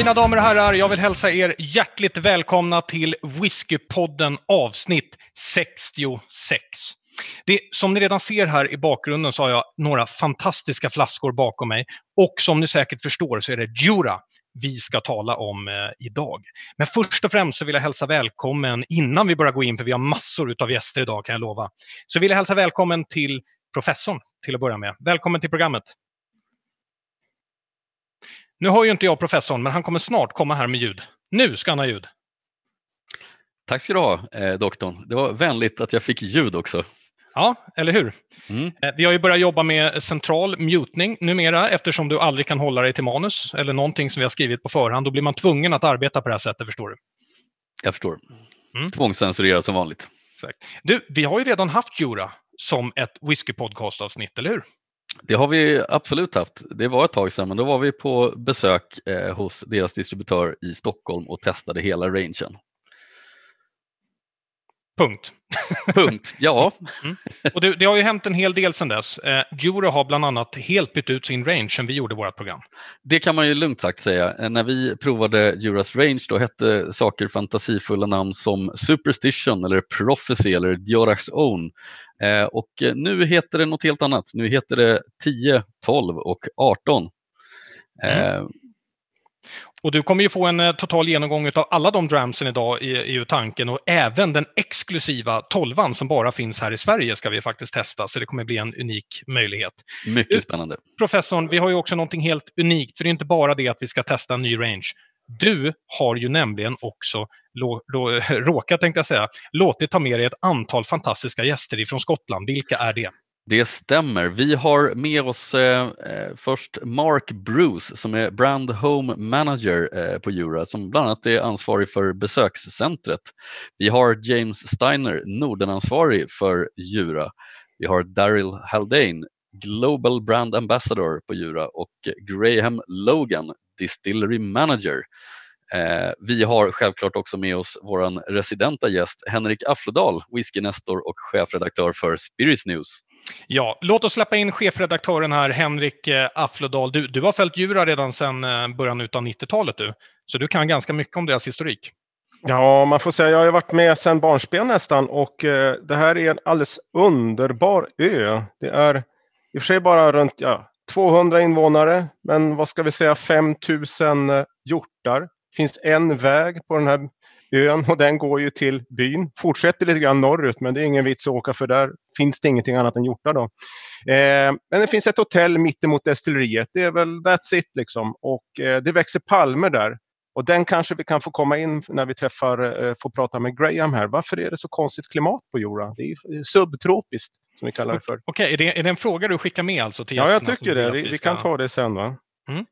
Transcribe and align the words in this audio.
Mina 0.00 0.14
damer 0.14 0.36
och 0.36 0.42
herrar, 0.42 0.72
jag 0.72 0.88
vill 0.88 0.98
hälsa 0.98 1.30
er 1.30 1.54
hjärtligt 1.58 2.16
välkomna 2.16 2.80
till 2.80 3.14
Whiskypodden 3.22 4.38
avsnitt 4.48 5.16
66. 5.38 6.62
Det, 7.46 7.60
som 7.70 7.94
ni 7.94 8.00
redan 8.00 8.20
ser 8.20 8.46
här 8.46 8.72
i 8.72 8.76
bakgrunden 8.76 9.32
så 9.32 9.42
har 9.42 9.50
jag 9.50 9.64
några 9.76 10.06
fantastiska 10.06 10.90
flaskor 10.90 11.32
bakom 11.32 11.68
mig 11.68 11.84
och 12.16 12.34
som 12.38 12.60
ni 12.60 12.66
säkert 12.66 13.02
förstår 13.02 13.40
så 13.40 13.52
är 13.52 13.56
det 13.56 13.82
Jura 13.82 14.20
vi 14.60 14.76
ska 14.76 15.00
tala 15.00 15.36
om 15.36 15.68
eh, 15.68 15.74
idag. 15.98 16.42
Men 16.76 16.86
först 16.86 17.24
och 17.24 17.30
främst 17.30 17.58
så 17.58 17.64
vill 17.64 17.74
jag 17.74 17.82
hälsa 17.82 18.06
välkommen, 18.06 18.84
innan 18.88 19.26
vi 19.26 19.36
börjar 19.36 19.52
gå 19.52 19.62
in, 19.62 19.76
för 19.76 19.84
vi 19.84 19.92
har 19.92 19.98
massor 19.98 20.54
av 20.58 20.70
gäster 20.70 21.02
idag 21.02 21.24
kan 21.24 21.32
jag 21.32 21.40
lova, 21.40 21.68
så 22.06 22.20
vill 22.20 22.30
jag 22.30 22.36
hälsa 22.36 22.54
välkommen 22.54 23.04
till 23.04 23.40
professorn 23.74 24.20
till 24.44 24.54
att 24.54 24.60
börja 24.60 24.76
med. 24.76 24.96
Välkommen 25.04 25.40
till 25.40 25.50
programmet. 25.50 25.84
Nu 28.60 28.68
har 28.68 28.84
ju 28.84 28.90
inte 28.90 29.06
jag 29.06 29.18
professorn, 29.18 29.62
men 29.62 29.72
han 29.72 29.82
kommer 29.82 29.98
snart 29.98 30.32
komma 30.32 30.54
här 30.54 30.66
med 30.66 30.80
ljud. 30.80 31.02
Nu 31.30 31.56
ska 31.56 31.70
han 31.70 31.78
ha 31.78 31.86
ljud. 31.86 32.06
Tack 33.66 33.82
ska 33.82 33.92
du 33.92 33.98
ha, 33.98 34.28
eh, 34.32 34.52
doktorn. 34.52 35.08
Det 35.08 35.14
var 35.14 35.32
vänligt 35.32 35.80
att 35.80 35.92
jag 35.92 36.02
fick 36.02 36.22
ljud 36.22 36.54
också. 36.54 36.84
Ja, 37.34 37.54
eller 37.76 37.92
hur? 37.92 38.12
Mm. 38.48 38.66
Eh, 38.66 38.94
vi 38.96 39.04
har 39.04 39.12
ju 39.12 39.18
börjat 39.18 39.38
jobba 39.38 39.62
med 39.62 40.02
central 40.02 40.58
mutning 40.58 41.16
numera 41.20 41.68
eftersom 41.68 42.08
du 42.08 42.18
aldrig 42.18 42.46
kan 42.46 42.58
hålla 42.58 42.82
dig 42.82 42.92
till 42.92 43.04
manus 43.04 43.54
eller 43.54 43.72
någonting 43.72 44.10
som 44.10 44.20
vi 44.20 44.24
har 44.24 44.30
skrivit 44.30 44.62
på 44.62 44.68
förhand. 44.68 45.06
Då 45.06 45.10
blir 45.10 45.22
man 45.22 45.34
tvungen 45.34 45.72
att 45.72 45.84
arbeta 45.84 46.22
på 46.22 46.28
det 46.28 46.34
här 46.34 46.38
sättet, 46.38 46.66
förstår 46.66 46.88
du. 46.88 46.96
Jag 47.82 47.94
förstår. 47.94 48.18
Mm. 48.76 48.90
Tvångscensurerat 48.90 49.64
som 49.64 49.74
vanligt. 49.74 50.08
Exakt. 50.34 50.58
Du, 50.82 51.06
vi 51.08 51.24
har 51.24 51.38
ju 51.38 51.44
redan 51.44 51.68
haft 51.68 52.00
Jura 52.00 52.32
som 52.56 52.92
ett 52.96 53.18
whisky-podcast-avsnitt, 53.20 54.38
eller 54.38 54.50
hur? 54.50 54.62
Det 55.22 55.34
har 55.34 55.48
vi 55.48 55.82
absolut 55.88 56.34
haft. 56.34 56.62
Det 56.70 56.88
var 56.88 57.04
ett 57.04 57.12
tag 57.12 57.32
sedan, 57.32 57.48
men 57.48 57.56
då 57.56 57.64
var 57.64 57.78
vi 57.78 57.92
på 57.92 58.34
besök 58.36 59.08
eh, 59.08 59.34
hos 59.34 59.60
deras 59.60 59.92
distributör 59.92 60.56
i 60.62 60.74
Stockholm 60.74 61.28
och 61.28 61.40
testade 61.40 61.80
hela 61.80 62.08
rangen. 62.08 62.56
Punkt. 65.00 65.32
Punkt, 65.94 66.34
ja. 66.38 66.72
Mm. 67.04 67.16
Och 67.54 67.60
det, 67.60 67.76
det, 67.76 67.84
har 67.84 67.96
ju 67.96 68.02
hänt 68.02 68.26
en 68.26 68.34
hel 68.34 68.54
del 68.54 68.72
sedan 68.72 68.88
dess. 68.88 69.18
Eh, 69.18 69.44
Jura 69.58 69.90
har 69.90 70.04
bland 70.04 70.24
annat 70.24 70.56
helt 70.56 70.92
bytt 70.92 71.10
ut 71.10 71.26
sin 71.26 71.44
range 71.44 71.68
sen 71.68 71.86
vi 71.86 71.94
gjorde 71.94 72.14
vårt 72.14 72.36
program. 72.36 72.60
Det 73.02 73.18
kan 73.18 73.34
man 73.34 73.48
ju 73.48 73.54
lugnt 73.54 73.80
sagt 73.80 74.00
säga. 74.00 74.34
Eh, 74.38 74.50
när 74.50 74.64
vi 74.64 74.96
provade 74.96 75.54
Juras 75.58 75.96
range 75.96 76.26
då 76.28 76.38
hette 76.38 76.92
saker 76.92 77.28
fantasifulla 77.28 78.06
namn 78.06 78.34
som 78.34 78.72
Superstition 78.74 79.64
eller 79.64 79.82
Prophecy 79.98 80.52
eller 80.52 80.76
Diorax 80.76 81.28
Own. 81.28 81.70
Eh, 82.22 82.44
och 82.44 82.82
eh, 82.82 82.94
nu 82.94 83.26
heter 83.26 83.58
det 83.58 83.66
något 83.66 83.82
helt 83.82 84.02
annat. 84.02 84.24
Nu 84.34 84.48
heter 84.48 84.76
det 84.76 85.02
10, 85.24 85.62
12 85.86 86.18
och 86.18 86.46
18. 86.56 87.08
Mm. 88.02 88.48
Och 89.84 89.92
du 89.92 90.02
kommer 90.02 90.22
ju 90.22 90.28
få 90.28 90.46
en 90.46 90.60
eh, 90.60 90.72
total 90.72 91.08
genomgång 91.08 91.46
av 91.46 91.66
alla 91.70 91.90
de 91.90 92.08
dramsen 92.08 92.48
idag 92.48 92.82
i, 92.82 93.20
i 93.20 93.24
tanken 93.28 93.68
och 93.68 93.78
även 93.86 94.32
den 94.32 94.46
exklusiva 94.56 95.42
tolvan 95.42 95.94
som 95.94 96.08
bara 96.08 96.32
finns 96.32 96.60
här 96.60 96.72
i 96.72 96.76
Sverige 96.76 97.16
ska 97.16 97.30
vi 97.30 97.40
faktiskt 97.40 97.74
testa, 97.74 98.08
så 98.08 98.18
det 98.18 98.26
kommer 98.26 98.44
bli 98.44 98.56
en 98.56 98.74
unik 98.74 99.06
möjlighet. 99.26 99.72
Mycket 100.06 100.42
spännande. 100.42 100.76
Professorn, 100.98 101.48
vi 101.48 101.58
har 101.58 101.68
ju 101.68 101.74
också 101.74 101.96
någonting 101.96 102.20
helt 102.20 102.44
unikt, 102.60 102.98
för 102.98 103.04
det 103.04 103.08
är 103.08 103.10
inte 103.10 103.24
bara 103.24 103.54
det 103.54 103.68
att 103.68 103.76
vi 103.80 103.86
ska 103.86 104.02
testa 104.02 104.34
en 104.34 104.42
ny 104.42 104.58
range. 104.58 104.86
Du 105.40 105.72
har 105.98 106.16
ju 106.16 106.28
nämligen 106.28 106.76
också 106.80 107.26
råkat, 108.30 108.80
tänkte 108.80 108.98
jag 108.98 109.06
säga, 109.06 109.28
låtit 109.52 109.90
ta 109.90 109.98
med 109.98 110.18
dig 110.18 110.26
ett 110.26 110.34
antal 110.42 110.84
fantastiska 110.84 111.44
gäster 111.44 111.80
ifrån 111.80 112.00
Skottland. 112.00 112.46
Vilka 112.46 112.76
är 112.76 112.92
det? 112.92 113.10
Det 113.46 113.64
stämmer. 113.64 114.28
Vi 114.28 114.54
har 114.54 114.94
med 114.94 115.22
oss 115.22 115.54
eh, 115.54 115.88
eh, 116.06 116.34
först 116.36 116.78
Mark 116.82 117.30
Bruce 117.32 117.96
som 117.96 118.14
är 118.14 118.30
Brand 118.30 118.70
Home 118.70 119.16
Manager 119.16 119.98
eh, 119.98 120.18
på 120.18 120.30
Jura 120.30 120.66
som 120.66 120.90
bland 120.90 121.06
annat 121.06 121.26
är 121.26 121.40
ansvarig 121.40 121.90
för 121.90 122.12
besökscentret. 122.12 123.20
Vi 123.78 123.88
har 123.88 124.18
James 124.22 124.58
Steiner, 124.68 125.22
Nordenansvarig 125.26 126.30
för 126.30 126.68
Jura. 126.76 127.30
Vi 127.78 127.86
har 127.86 128.02
Daryl 128.02 128.58
Haldane, 128.64 129.26
Global 129.52 130.22
Brand 130.22 130.54
Ambassador 130.54 131.20
på 131.26 131.34
Jura 131.34 131.68
och 131.68 131.90
Graham 132.28 132.82
Logan, 132.86 133.52
Distillery 133.78 134.38
Manager. 134.38 135.02
Eh, 135.74 136.12
vi 136.18 136.42
har 136.42 136.72
självklart 136.72 137.16
också 137.16 137.36
med 137.36 137.56
oss 137.56 137.78
vår 137.82 138.32
residenta 138.32 138.88
gäst 138.88 139.22
Henrik 139.26 139.62
Afflodal, 139.68 140.22
whiskynestor 140.36 141.08
och 141.08 141.14
chefredaktör 141.16 141.92
för 141.92 142.16
Spirits 142.16 142.66
News. 142.66 142.88
Ja, 143.46 143.78
låt 143.80 144.04
oss 144.04 144.12
släppa 144.12 144.36
in 144.36 144.52
chefredaktören 144.52 145.32
här, 145.32 145.50
Henrik 145.50 146.08
eh, 146.08 146.28
Afflodal. 146.34 146.92
Du, 146.92 147.06
du 147.06 147.20
har 147.20 147.32
följt 147.32 147.56
Djura 147.56 147.86
redan 147.86 148.12
sedan 148.12 148.44
eh, 148.44 148.68
början 148.68 149.00
av 149.00 149.06
90-talet, 149.06 149.76
du. 149.76 149.92
så 150.26 150.38
du 150.38 150.48
kan 150.48 150.68
ganska 150.68 150.92
mycket 150.92 151.16
om 151.16 151.26
deras 151.26 151.46
historik. 151.46 151.92
Ja, 152.42 152.84
man 152.84 153.00
får 153.00 153.10
säga 153.10 153.30
jag 153.30 153.38
har 153.38 153.50
varit 153.50 153.72
med 153.72 153.98
sedan 153.98 154.20
barnsben 154.20 154.66
nästan 154.66 155.08
och 155.08 155.44
eh, 155.44 155.74
det 155.74 155.96
här 155.96 156.18
är 156.18 156.30
en 156.30 156.38
alldeles 156.44 156.80
underbar 156.98 157.88
ö. 157.98 158.42
Det 158.60 158.68
är 158.68 158.96
i 159.52 159.58
och 159.58 159.62
för 159.62 159.66
sig 159.66 159.80
bara 159.80 160.12
runt 160.12 160.34
ja, 160.36 160.70
200 160.90 161.40
invånare, 161.40 162.06
men 162.24 162.56
vad 162.56 162.68
ska 162.68 162.82
vi 162.82 162.92
säga 162.92 163.14
5000 163.14 164.30
eh, 164.30 164.44
hjortar. 164.64 165.20
Det 165.20 165.56
finns 165.56 165.78
en 165.82 166.16
väg 166.16 166.66
på 166.68 166.76
den 166.76 166.86
här 166.86 167.08
ön 167.52 167.84
och 167.88 167.96
den 167.96 168.18
går 168.18 168.40
ju 168.40 168.50
till 168.50 168.82
byn. 168.96 169.30
Fortsätter 169.38 169.86
lite 169.86 170.00
grann 170.00 170.20
norrut 170.20 170.60
men 170.60 170.74
det 170.74 170.80
är 170.80 170.84
ingen 170.84 171.04
vits 171.04 171.26
att 171.26 171.32
åka 171.32 171.54
för 171.54 171.66
där 171.66 171.90
finns 172.16 172.40
det 172.40 172.48
ingenting 172.48 172.76
annat 172.76 172.96
än 172.96 173.04
hjortar. 173.04 173.34
Då. 173.34 173.42
Eh, 174.12 174.52
men 174.70 174.80
det 174.80 174.86
finns 174.86 175.06
ett 175.06 175.18
hotell 175.18 175.58
mittemot 175.58 176.04
destilleriet. 176.04 176.68
Det 176.74 176.82
är 176.82 176.90
väl 176.90 177.08
that's 177.08 177.54
it 177.54 177.70
liksom. 177.74 178.14
Och 178.22 178.64
eh, 178.64 178.82
det 178.82 178.92
växer 178.92 179.20
palmer 179.20 179.70
där. 179.70 179.96
Och 180.34 180.44
den 180.44 180.64
kanske 180.64 180.94
vi 180.94 181.04
kan 181.04 181.20
få 181.20 181.30
komma 181.30 181.58
in 181.58 181.82
när 181.88 182.06
vi 182.06 182.14
träffar, 182.14 182.84
eh, 182.84 182.94
får 183.02 183.10
prata 183.10 183.38
med 183.38 183.58
Graham 183.58 183.94
här. 183.94 184.06
Varför 184.06 184.40
är 184.40 184.50
det 184.50 184.56
så 184.56 184.68
konstigt 184.68 185.08
klimat 185.08 185.40
på 185.52 185.58
Jura? 185.58 185.94
Det 185.96 186.02
är 186.02 186.42
subtropiskt 186.42 187.34
som 187.58 187.66
vi 187.66 187.72
kallar 187.72 187.94
det 187.94 188.00
för. 188.00 188.20
Okej, 188.24 188.54
okay, 188.54 188.66
är, 188.68 188.78
är 188.78 188.82
det 188.82 188.90
en 188.90 188.96
fråga 188.96 189.28
du 189.28 189.38
skickar 189.38 189.62
med 189.62 189.84
alltså 189.84 190.04
till? 190.04 190.16
Ja, 190.16 190.30
jag 190.30 190.44
tycker 190.44 190.74
det. 190.74 190.90
Vi, 190.90 191.02
vi, 191.02 191.18
kan 191.18 191.36
ta 191.36 191.56
det 191.56 191.68
sen. 191.68 191.94
Va? 191.94 192.16
Mm. 192.48 192.64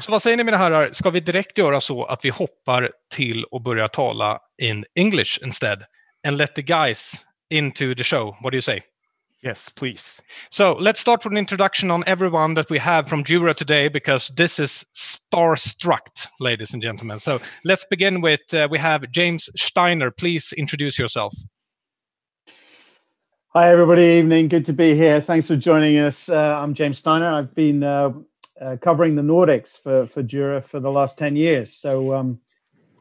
Så 0.00 0.10
vad 0.10 0.22
säger 0.22 0.36
ni 0.36 0.44
mina 0.44 0.56
herrar, 0.56 0.88
ska 0.92 1.10
vi 1.10 1.20
direkt 1.20 1.58
göra 1.58 1.80
så 1.80 2.04
att 2.04 2.24
vi 2.24 2.30
hoppar 2.30 2.90
till 3.10 3.44
och 3.44 3.62
börjar 3.62 3.88
tala 3.88 4.38
in 4.62 4.84
English 4.94 5.38
instead? 5.44 5.82
And 6.26 6.36
let 6.36 6.54
the 6.54 6.62
guys 6.62 7.24
into 7.50 7.94
the 7.94 8.04
show. 8.04 8.36
What 8.42 8.52
do 8.52 8.56
you 8.56 8.62
say? 8.62 8.82
Yes, 9.42 9.70
please. 9.70 10.22
So 10.50 10.78
let's 10.80 11.00
start 11.00 11.24
with 11.24 11.32
an 11.32 11.36
introduction 11.36 11.90
on 11.90 12.04
everyone 12.06 12.54
that 12.54 12.70
we 12.70 12.78
have 12.78 13.08
from 13.08 13.24
Jura 13.24 13.54
today, 13.54 13.90
because 13.90 14.34
this 14.36 14.58
is 14.58 14.86
starstruck, 14.94 16.28
ladies 16.40 16.72
and 16.72 16.82
gentlemen. 16.82 17.20
So 17.20 17.38
let's 17.64 17.84
begin 17.90 18.22
with 18.22 18.54
uh, 18.54 18.68
we 18.70 18.78
have 18.78 19.10
James 19.10 19.50
Steiner. 19.54 20.10
Please 20.10 20.54
introduce 20.56 20.98
yourself. 20.98 21.34
Hi, 23.54 23.70
everybody. 23.70 24.18
Evening. 24.18 24.48
Good 24.48 24.64
to 24.64 24.72
be 24.72 24.94
here. 24.96 25.20
Thanks 25.20 25.46
for 25.46 25.56
joining 25.56 25.98
us. 25.98 26.30
Uh, 26.30 26.58
I'm 26.62 26.72
James 26.72 26.98
Steiner. 26.98 27.28
I've 27.28 27.54
been 27.54 27.82
uh, 27.82 28.12
uh, 28.60 28.76
covering 28.80 29.14
the 29.14 29.22
Nordics 29.22 29.78
for 29.78 30.06
for 30.06 30.22
Jura 30.22 30.62
for 30.62 30.80
the 30.80 30.90
last 30.90 31.18
ten 31.18 31.36
years. 31.36 31.72
So 31.72 32.14
um, 32.14 32.40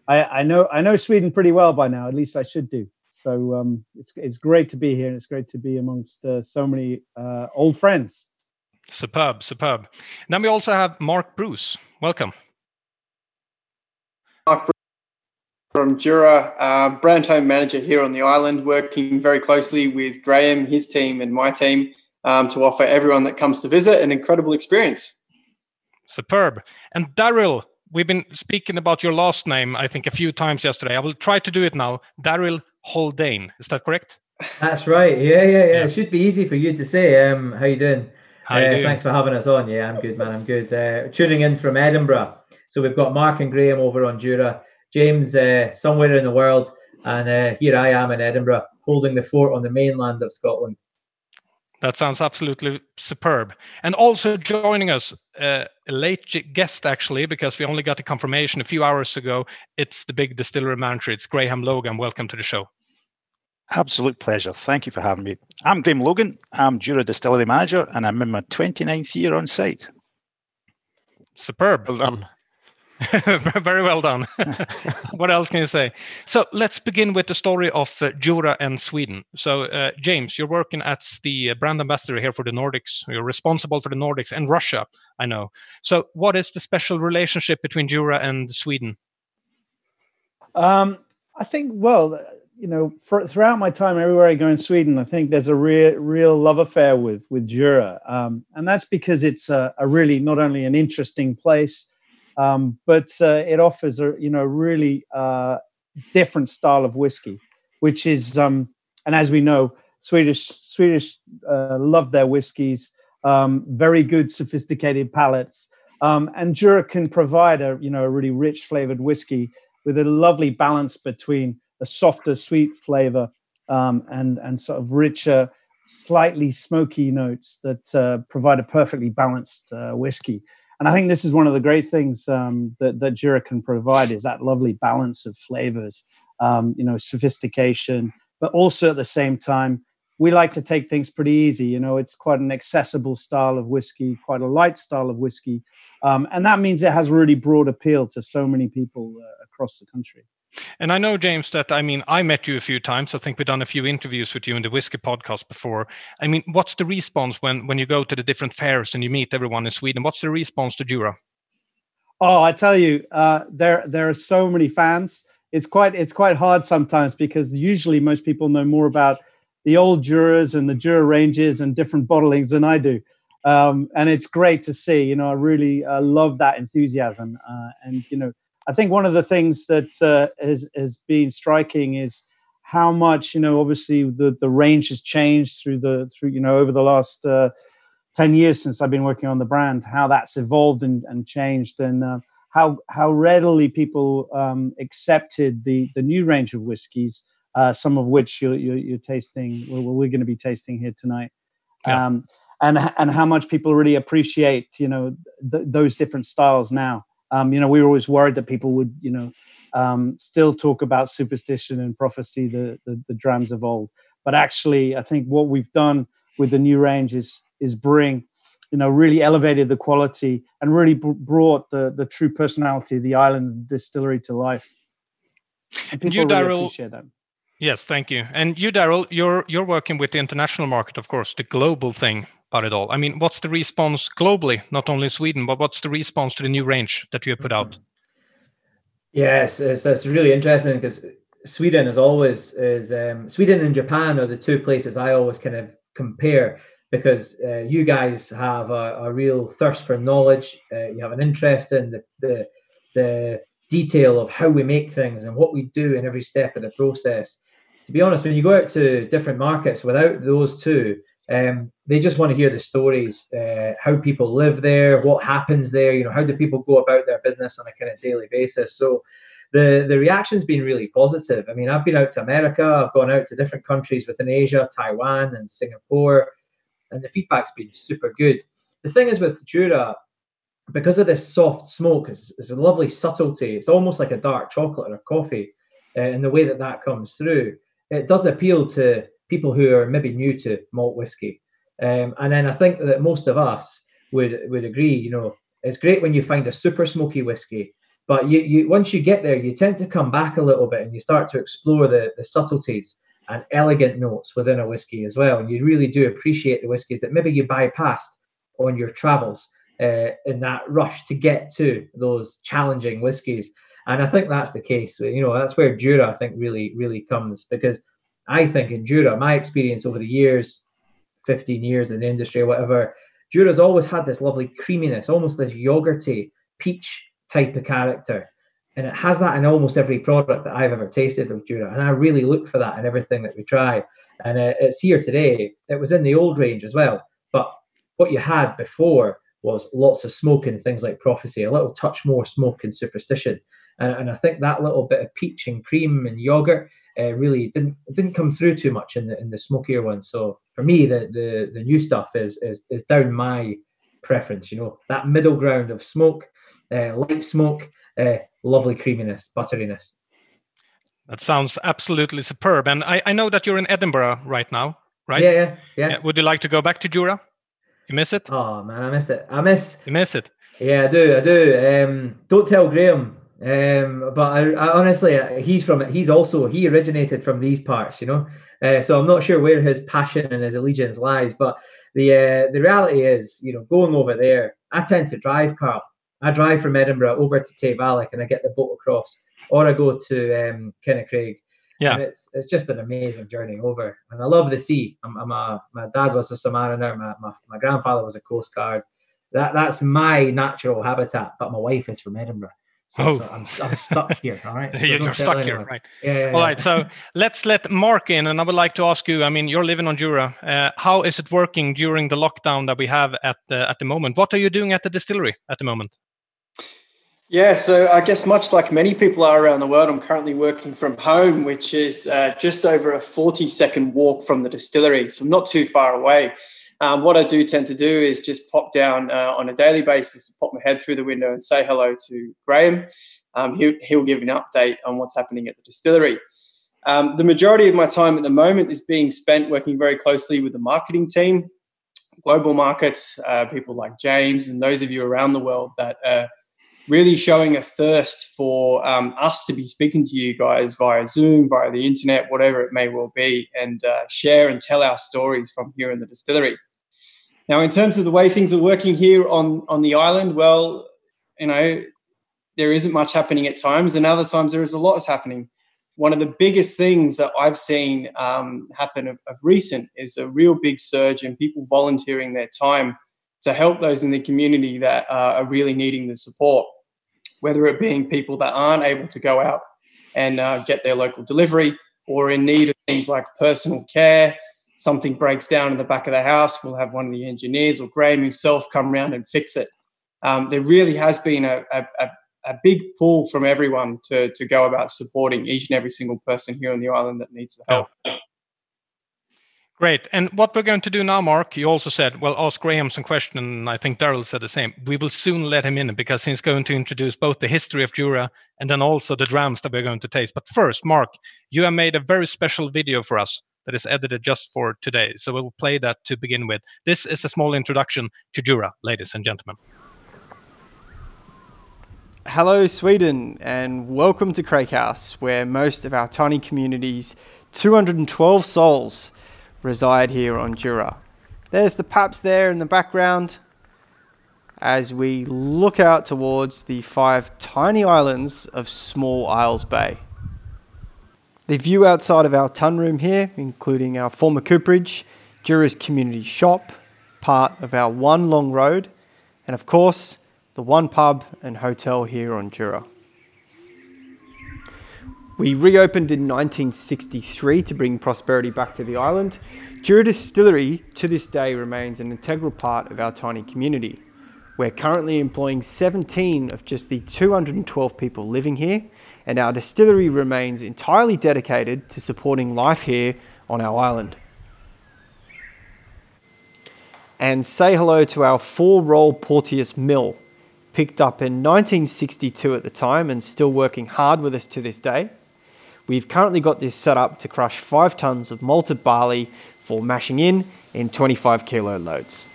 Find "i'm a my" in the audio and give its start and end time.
395.18-395.88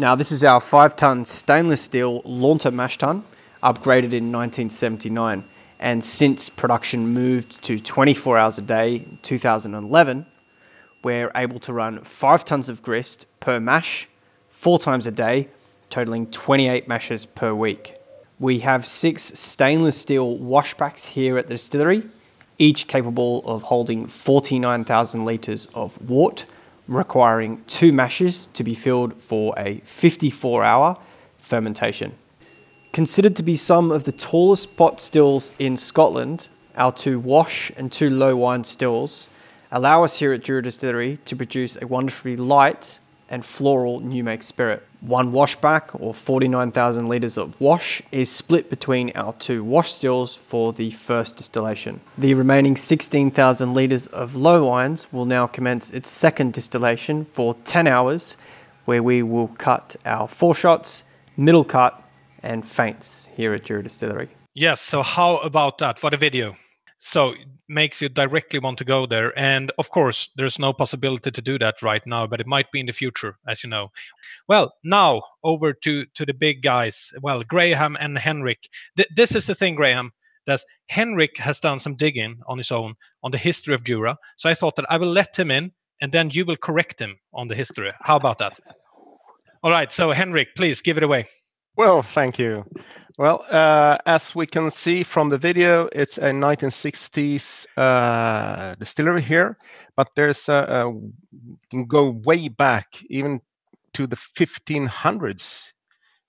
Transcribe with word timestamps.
Now 0.00 0.14
this 0.14 0.30
is 0.30 0.44
our 0.44 0.60
5 0.60 0.94
tonne 0.94 1.24
stainless 1.24 1.82
steel 1.82 2.22
Lauter 2.24 2.70
mash 2.70 2.98
tun, 2.98 3.24
upgraded 3.64 4.12
in 4.12 4.30
1979 4.30 5.42
and 5.80 6.04
since 6.04 6.48
production 6.48 7.08
moved 7.08 7.64
to 7.64 7.80
24 7.80 8.38
hours 8.38 8.58
a 8.58 8.62
day 8.62 8.94
in 8.94 9.18
2011, 9.22 10.24
we're 11.02 11.32
able 11.34 11.58
to 11.58 11.72
run 11.72 11.98
5 11.98 12.44
tonnes 12.44 12.68
of 12.68 12.80
grist 12.80 13.26
per 13.40 13.58
mash, 13.58 14.08
4 14.46 14.78
times 14.78 15.04
a 15.08 15.10
day, 15.10 15.48
totaling 15.90 16.30
28 16.30 16.86
mashes 16.86 17.26
per 17.26 17.52
week. 17.52 17.96
We 18.38 18.60
have 18.60 18.86
six 18.86 19.36
stainless 19.36 20.00
steel 20.00 20.38
washbacks 20.38 21.08
here 21.08 21.36
at 21.38 21.48
the 21.48 21.54
distillery 21.54 22.08
each 22.56 22.86
capable 22.86 23.40
of 23.44 23.64
holding 23.64 24.06
49,000 24.06 25.24
litres 25.24 25.66
of 25.74 26.00
wort, 26.08 26.44
requiring 26.88 27.62
two 27.66 27.92
mashes 27.92 28.46
to 28.46 28.64
be 28.64 28.74
filled 28.74 29.22
for 29.22 29.54
a 29.56 29.78
54 29.84 30.64
hour 30.64 30.96
fermentation. 31.38 32.14
Considered 32.92 33.36
to 33.36 33.42
be 33.42 33.54
some 33.54 33.92
of 33.92 34.04
the 34.04 34.12
tallest 34.12 34.76
pot 34.76 35.00
stills 35.00 35.50
in 35.58 35.76
Scotland, 35.76 36.48
our 36.74 36.90
two 36.90 37.20
wash 37.20 37.70
and 37.76 37.92
two 37.92 38.10
low 38.10 38.34
wine 38.34 38.64
stills 38.64 39.28
allow 39.70 40.02
us 40.02 40.18
here 40.18 40.32
at 40.32 40.42
Jura 40.42 40.62
Distillery 40.62 41.18
to 41.26 41.36
produce 41.36 41.80
a 41.80 41.86
wonderfully 41.86 42.36
light 42.36 42.98
and 43.28 43.44
floral 43.44 44.00
new 44.00 44.24
make 44.24 44.42
spirit. 44.42 44.84
One 45.00 45.32
washback, 45.32 45.98
or 46.00 46.12
49,000 46.12 47.08
litres 47.08 47.36
of 47.36 47.60
wash, 47.60 48.02
is 48.10 48.30
split 48.30 48.68
between 48.68 49.12
our 49.14 49.32
two 49.34 49.62
wash 49.62 49.92
stills 49.92 50.34
for 50.34 50.72
the 50.72 50.90
first 50.90 51.36
distillation. 51.36 52.00
The 52.16 52.34
remaining 52.34 52.76
16,000 52.76 53.74
litres 53.74 54.06
of 54.08 54.34
low 54.34 54.66
wines 54.66 55.12
will 55.12 55.24
now 55.24 55.46
commence 55.46 55.90
its 55.90 56.10
second 56.10 56.52
distillation 56.52 57.24
for 57.24 57.54
10 57.64 57.86
hours, 57.86 58.36
where 58.86 59.02
we 59.02 59.22
will 59.22 59.48
cut 59.48 59.94
our 60.04 60.26
foreshots, 60.26 61.04
middle 61.36 61.64
cut, 61.64 62.02
and 62.42 62.66
feints 62.66 63.30
here 63.36 63.52
at 63.54 63.64
Jura 63.64 63.82
Distillery. 63.82 64.28
Yes, 64.54 64.80
so 64.80 65.02
how 65.02 65.36
about 65.38 65.78
that? 65.78 66.02
What 66.02 66.14
a 66.14 66.16
video! 66.16 66.56
So 66.98 67.34
makes 67.68 68.00
you 68.00 68.08
directly 68.08 68.58
want 68.58 68.78
to 68.78 68.84
go 68.84 69.06
there. 69.06 69.38
And 69.38 69.70
of 69.78 69.90
course, 69.90 70.30
there's 70.36 70.58
no 70.58 70.72
possibility 70.72 71.30
to 71.30 71.42
do 71.42 71.58
that 71.58 71.82
right 71.82 72.04
now, 72.06 72.26
but 72.26 72.40
it 72.40 72.46
might 72.46 72.70
be 72.72 72.80
in 72.80 72.86
the 72.86 72.92
future, 72.92 73.36
as 73.46 73.62
you 73.62 73.70
know. 73.70 73.90
Well, 74.48 74.74
now 74.82 75.22
over 75.44 75.72
to 75.72 76.06
to 76.06 76.26
the 76.26 76.34
big 76.34 76.62
guys. 76.62 77.12
Well, 77.20 77.42
Graham 77.42 77.96
and 78.00 78.18
Henrik. 78.18 78.68
Th- 78.96 79.08
this 79.14 79.34
is 79.34 79.46
the 79.46 79.54
thing, 79.54 79.74
Graham. 79.74 80.12
That 80.46 80.60
Henrik 80.86 81.36
has 81.38 81.60
done 81.60 81.78
some 81.78 81.94
digging 81.94 82.40
on 82.46 82.56
his 82.56 82.72
own 82.72 82.94
on 83.22 83.32
the 83.32 83.38
history 83.38 83.74
of 83.74 83.84
Jura. 83.84 84.16
So 84.38 84.48
I 84.48 84.54
thought 84.54 84.76
that 84.76 84.86
I 84.88 84.96
will 84.96 85.12
let 85.12 85.38
him 85.38 85.50
in, 85.50 85.72
and 86.00 86.10
then 86.10 86.30
you 86.30 86.46
will 86.46 86.56
correct 86.56 87.00
him 87.00 87.18
on 87.34 87.48
the 87.48 87.54
history. 87.54 87.92
How 88.00 88.16
about 88.16 88.38
that? 88.38 88.58
All 89.62 89.70
right. 89.70 89.92
So 89.92 90.12
Henrik, 90.12 90.54
please 90.56 90.80
give 90.80 90.96
it 90.96 91.02
away. 91.02 91.26
Well, 91.78 92.02
thank 92.02 92.40
you. 92.40 92.64
Well, 93.20 93.46
uh, 93.48 93.98
as 94.04 94.34
we 94.34 94.46
can 94.46 94.68
see 94.68 95.04
from 95.04 95.28
the 95.28 95.38
video, 95.38 95.88
it's 95.92 96.18
a 96.18 96.32
1960s 96.32 97.68
uh, 97.76 98.74
distillery 98.80 99.22
here, 99.22 99.56
but 99.96 100.08
there's 100.16 100.48
a, 100.48 100.54
a, 100.54 101.00
can 101.70 101.86
go 101.86 102.10
way 102.24 102.48
back, 102.48 102.86
even 103.10 103.40
to 103.94 104.08
the 104.08 104.16
1500s. 104.16 105.70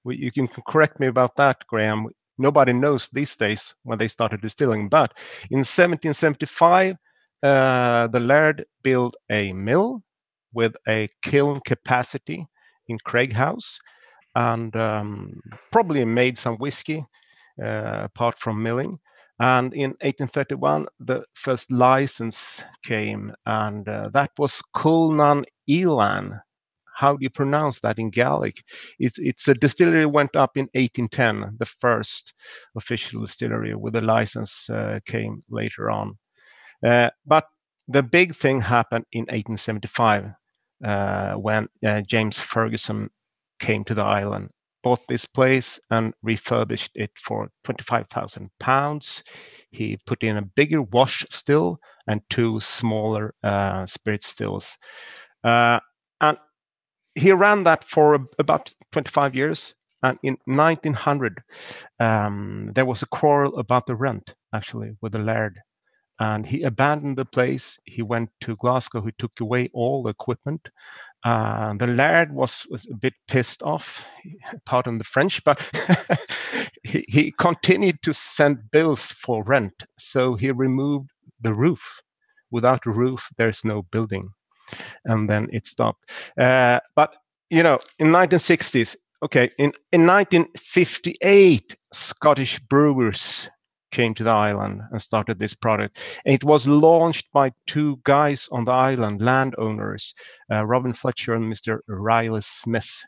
You 0.05 0.31
can 0.31 0.47
correct 0.67 0.99
me 0.99 1.07
about 1.07 1.35
that, 1.37 1.65
Graham. 1.65 2.09
Nobody 2.37 2.71
knows 2.71 3.09
these 3.11 3.35
days 3.35 3.73
when 3.81 3.97
they 3.97 4.07
started 4.07 4.41
distilling, 4.41 4.87
but 4.87 5.17
in 5.49 5.63
1775, 5.65 6.95
uh, 7.41 8.05
the 8.05 8.19
Laird 8.19 8.65
built 8.83 9.15
a 9.31 9.51
mill 9.53 10.03
with 10.53 10.75
a 10.87 11.09
kiln 11.23 11.59
capacity 11.65 12.45
in 12.87 12.99
Craighouse 12.99 13.79
and 14.39 14.73
um, 14.77 15.41
probably 15.69 16.05
made 16.05 16.37
some 16.37 16.55
whiskey 16.57 17.05
uh, 17.61 18.03
apart 18.03 18.39
from 18.39 18.63
milling. 18.63 18.97
And 19.41 19.73
in 19.73 19.91
1831, 20.01 20.87
the 20.99 21.23
first 21.33 21.69
license 21.71 22.63
came, 22.83 23.33
and 23.45 23.87
uh, 23.87 24.09
that 24.13 24.31
was 24.37 24.61
Culnan 24.73 25.45
Elan. 25.69 26.39
How 26.95 27.13
do 27.13 27.19
you 27.21 27.29
pronounce 27.29 27.79
that 27.81 27.99
in 27.99 28.09
Gaelic? 28.09 28.63
It's, 28.97 29.17
it's 29.19 29.47
a 29.47 29.53
distillery 29.53 30.05
went 30.05 30.35
up 30.35 30.57
in 30.57 30.67
1810. 30.73 31.57
The 31.57 31.65
first 31.65 32.33
official 32.75 33.21
distillery 33.21 33.75
with 33.75 33.95
a 33.95 34.01
license 34.01 34.69
uh, 34.69 34.99
came 35.05 35.41
later 35.49 35.89
on. 35.89 36.17
Uh, 36.85 37.09
but 37.25 37.45
the 37.87 38.03
big 38.03 38.35
thing 38.35 38.61
happened 38.61 39.05
in 39.13 39.21
1875 39.21 40.31
uh, 40.85 41.33
when 41.33 41.67
uh, 41.85 42.01
James 42.01 42.37
Ferguson 42.37 43.09
came 43.59 43.83
to 43.85 43.93
the 43.93 44.03
island, 44.03 44.49
bought 44.83 45.01
this 45.07 45.25
place 45.25 45.79
and 45.91 46.13
refurbished 46.23 46.91
it 46.95 47.11
for 47.21 47.49
25,000 47.63 48.49
pounds. 48.59 49.23
He 49.71 49.97
put 50.05 50.23
in 50.23 50.37
a 50.37 50.41
bigger 50.41 50.81
wash 50.81 51.25
still 51.29 51.79
and 52.07 52.21
two 52.29 52.59
smaller 52.59 53.33
uh, 53.43 53.85
spirit 53.85 54.23
stills. 54.23 54.77
Uh, 55.43 55.79
and 56.21 56.37
he 57.15 57.31
ran 57.31 57.63
that 57.65 57.83
for 57.83 58.27
about 58.39 58.73
25 58.91 59.35
years. 59.35 59.73
And 60.01 60.17
in 60.23 60.37
1900, 60.45 61.41
um, 61.99 62.71
there 62.73 62.85
was 62.85 63.01
a 63.01 63.07
quarrel 63.07 63.57
about 63.57 63.85
the 63.85 63.95
rent, 63.95 64.33
actually, 64.53 64.95
with 65.01 65.11
the 65.11 65.19
laird. 65.19 65.59
And 66.21 66.45
he 66.45 66.63
abandoned 66.63 67.17
the 67.17 67.25
place. 67.25 67.77
He 67.83 68.01
went 68.01 68.29
to 68.41 68.55
Glasgow. 68.55 69.01
He 69.01 69.11
took 69.17 69.39
away 69.41 69.69
all 69.73 70.03
the 70.03 70.09
equipment 70.09 70.69
uh, 71.25 71.73
the 71.73 71.87
laird 71.87 72.33
was, 72.33 72.65
was 72.69 72.87
a 72.89 72.95
bit 72.95 73.13
pissed 73.27 73.61
off, 73.63 74.07
pardon 74.65 74.97
the 74.97 75.03
French, 75.03 75.43
but 75.43 75.61
he, 76.83 77.03
he 77.07 77.31
continued 77.37 78.01
to 78.03 78.13
send 78.13 78.71
bills 78.71 79.11
for 79.11 79.43
rent. 79.43 79.83
So 79.97 80.35
he 80.35 80.51
removed 80.51 81.09
the 81.41 81.53
roof. 81.53 82.01
Without 82.51 82.85
a 82.85 82.91
roof, 82.91 83.27
there's 83.37 83.63
no 83.63 83.83
building. 83.83 84.29
And 85.05 85.29
then 85.29 85.47
it 85.51 85.67
stopped. 85.67 86.09
Uh, 86.37 86.79
but, 86.95 87.15
you 87.49 87.61
know, 87.61 87.79
in 87.99 88.07
1960s, 88.07 88.95
okay, 89.23 89.51
in, 89.57 89.73
in 89.91 90.07
1958, 90.07 91.75
Scottish 91.93 92.59
brewers 92.59 93.49
came 93.91 94.13
to 94.15 94.23
the 94.23 94.29
island 94.29 94.81
and 94.91 95.01
started 95.01 95.39
this 95.39 95.53
product. 95.53 95.99
And 96.25 96.33
it 96.33 96.43
was 96.43 96.67
launched 96.67 97.31
by 97.33 97.51
two 97.67 97.99
guys 98.03 98.49
on 98.51 98.65
the 98.65 98.71
island, 98.71 99.21
landowners, 99.21 100.13
uh, 100.51 100.65
Robin 100.65 100.93
Fletcher 100.93 101.33
and 101.33 101.51
Mr. 101.51 101.79
Riley 101.87 102.41
Smith. 102.41 103.03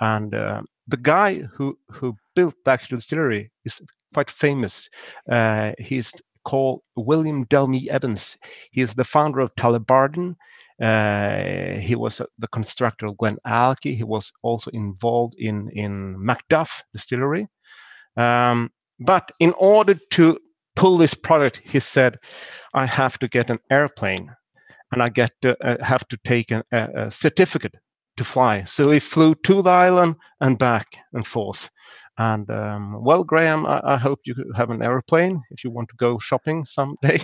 And 0.00 0.34
uh, 0.34 0.62
the 0.88 0.96
guy 0.96 1.34
who, 1.54 1.78
who 1.90 2.16
built 2.34 2.54
the 2.64 2.70
actual 2.70 2.96
distillery 2.98 3.50
is 3.64 3.80
quite 4.14 4.30
famous. 4.30 4.88
Uh, 5.30 5.72
he's 5.78 6.12
called 6.44 6.80
William 6.96 7.46
Delmé-Evans. 7.46 8.38
He 8.70 8.80
is 8.80 8.94
the 8.94 9.04
founder 9.04 9.40
of 9.40 9.54
Tullibardine. 9.56 10.36
Uh, 10.80 11.78
he 11.78 11.94
was 11.94 12.22
the 12.38 12.48
constructor 12.48 13.06
of 13.06 13.18
Glen 13.18 13.36
Allachie. 13.46 13.94
He 13.94 14.04
was 14.04 14.32
also 14.42 14.70
involved 14.70 15.34
in 15.36 15.68
in 15.70 16.16
Macduff 16.16 16.82
Distillery. 16.94 17.48
Um, 18.16 18.70
but 19.00 19.32
in 19.40 19.52
order 19.58 19.94
to 20.12 20.38
pull 20.76 20.98
this 20.98 21.14
product, 21.14 21.62
he 21.64 21.80
said, 21.80 22.18
I 22.74 22.86
have 22.86 23.18
to 23.18 23.28
get 23.28 23.50
an 23.50 23.58
airplane 23.70 24.30
and 24.92 25.02
I 25.02 25.08
get 25.08 25.32
to, 25.42 25.56
uh, 25.66 25.82
have 25.84 26.06
to 26.08 26.18
take 26.24 26.50
a, 26.50 26.62
a, 26.72 27.10
certificate 27.10 27.74
to 28.16 28.24
fly. 28.24 28.64
So 28.64 28.90
he 28.90 28.98
flew 28.98 29.34
to 29.34 29.62
the 29.62 29.70
island 29.70 30.16
and 30.40 30.58
back 30.58 30.86
and 31.12 31.26
forth. 31.26 31.70
And 32.18 32.50
um, 32.50 33.02
well, 33.02 33.24
Graham, 33.24 33.64
I, 33.64 33.80
I, 33.82 33.96
hope 33.96 34.18
you 34.24 34.34
have 34.54 34.68
an 34.68 34.82
airplane 34.82 35.40
if 35.52 35.64
you 35.64 35.70
want 35.70 35.88
to 35.88 35.96
go 35.96 36.18
shopping 36.18 36.66
someday. 36.66 37.20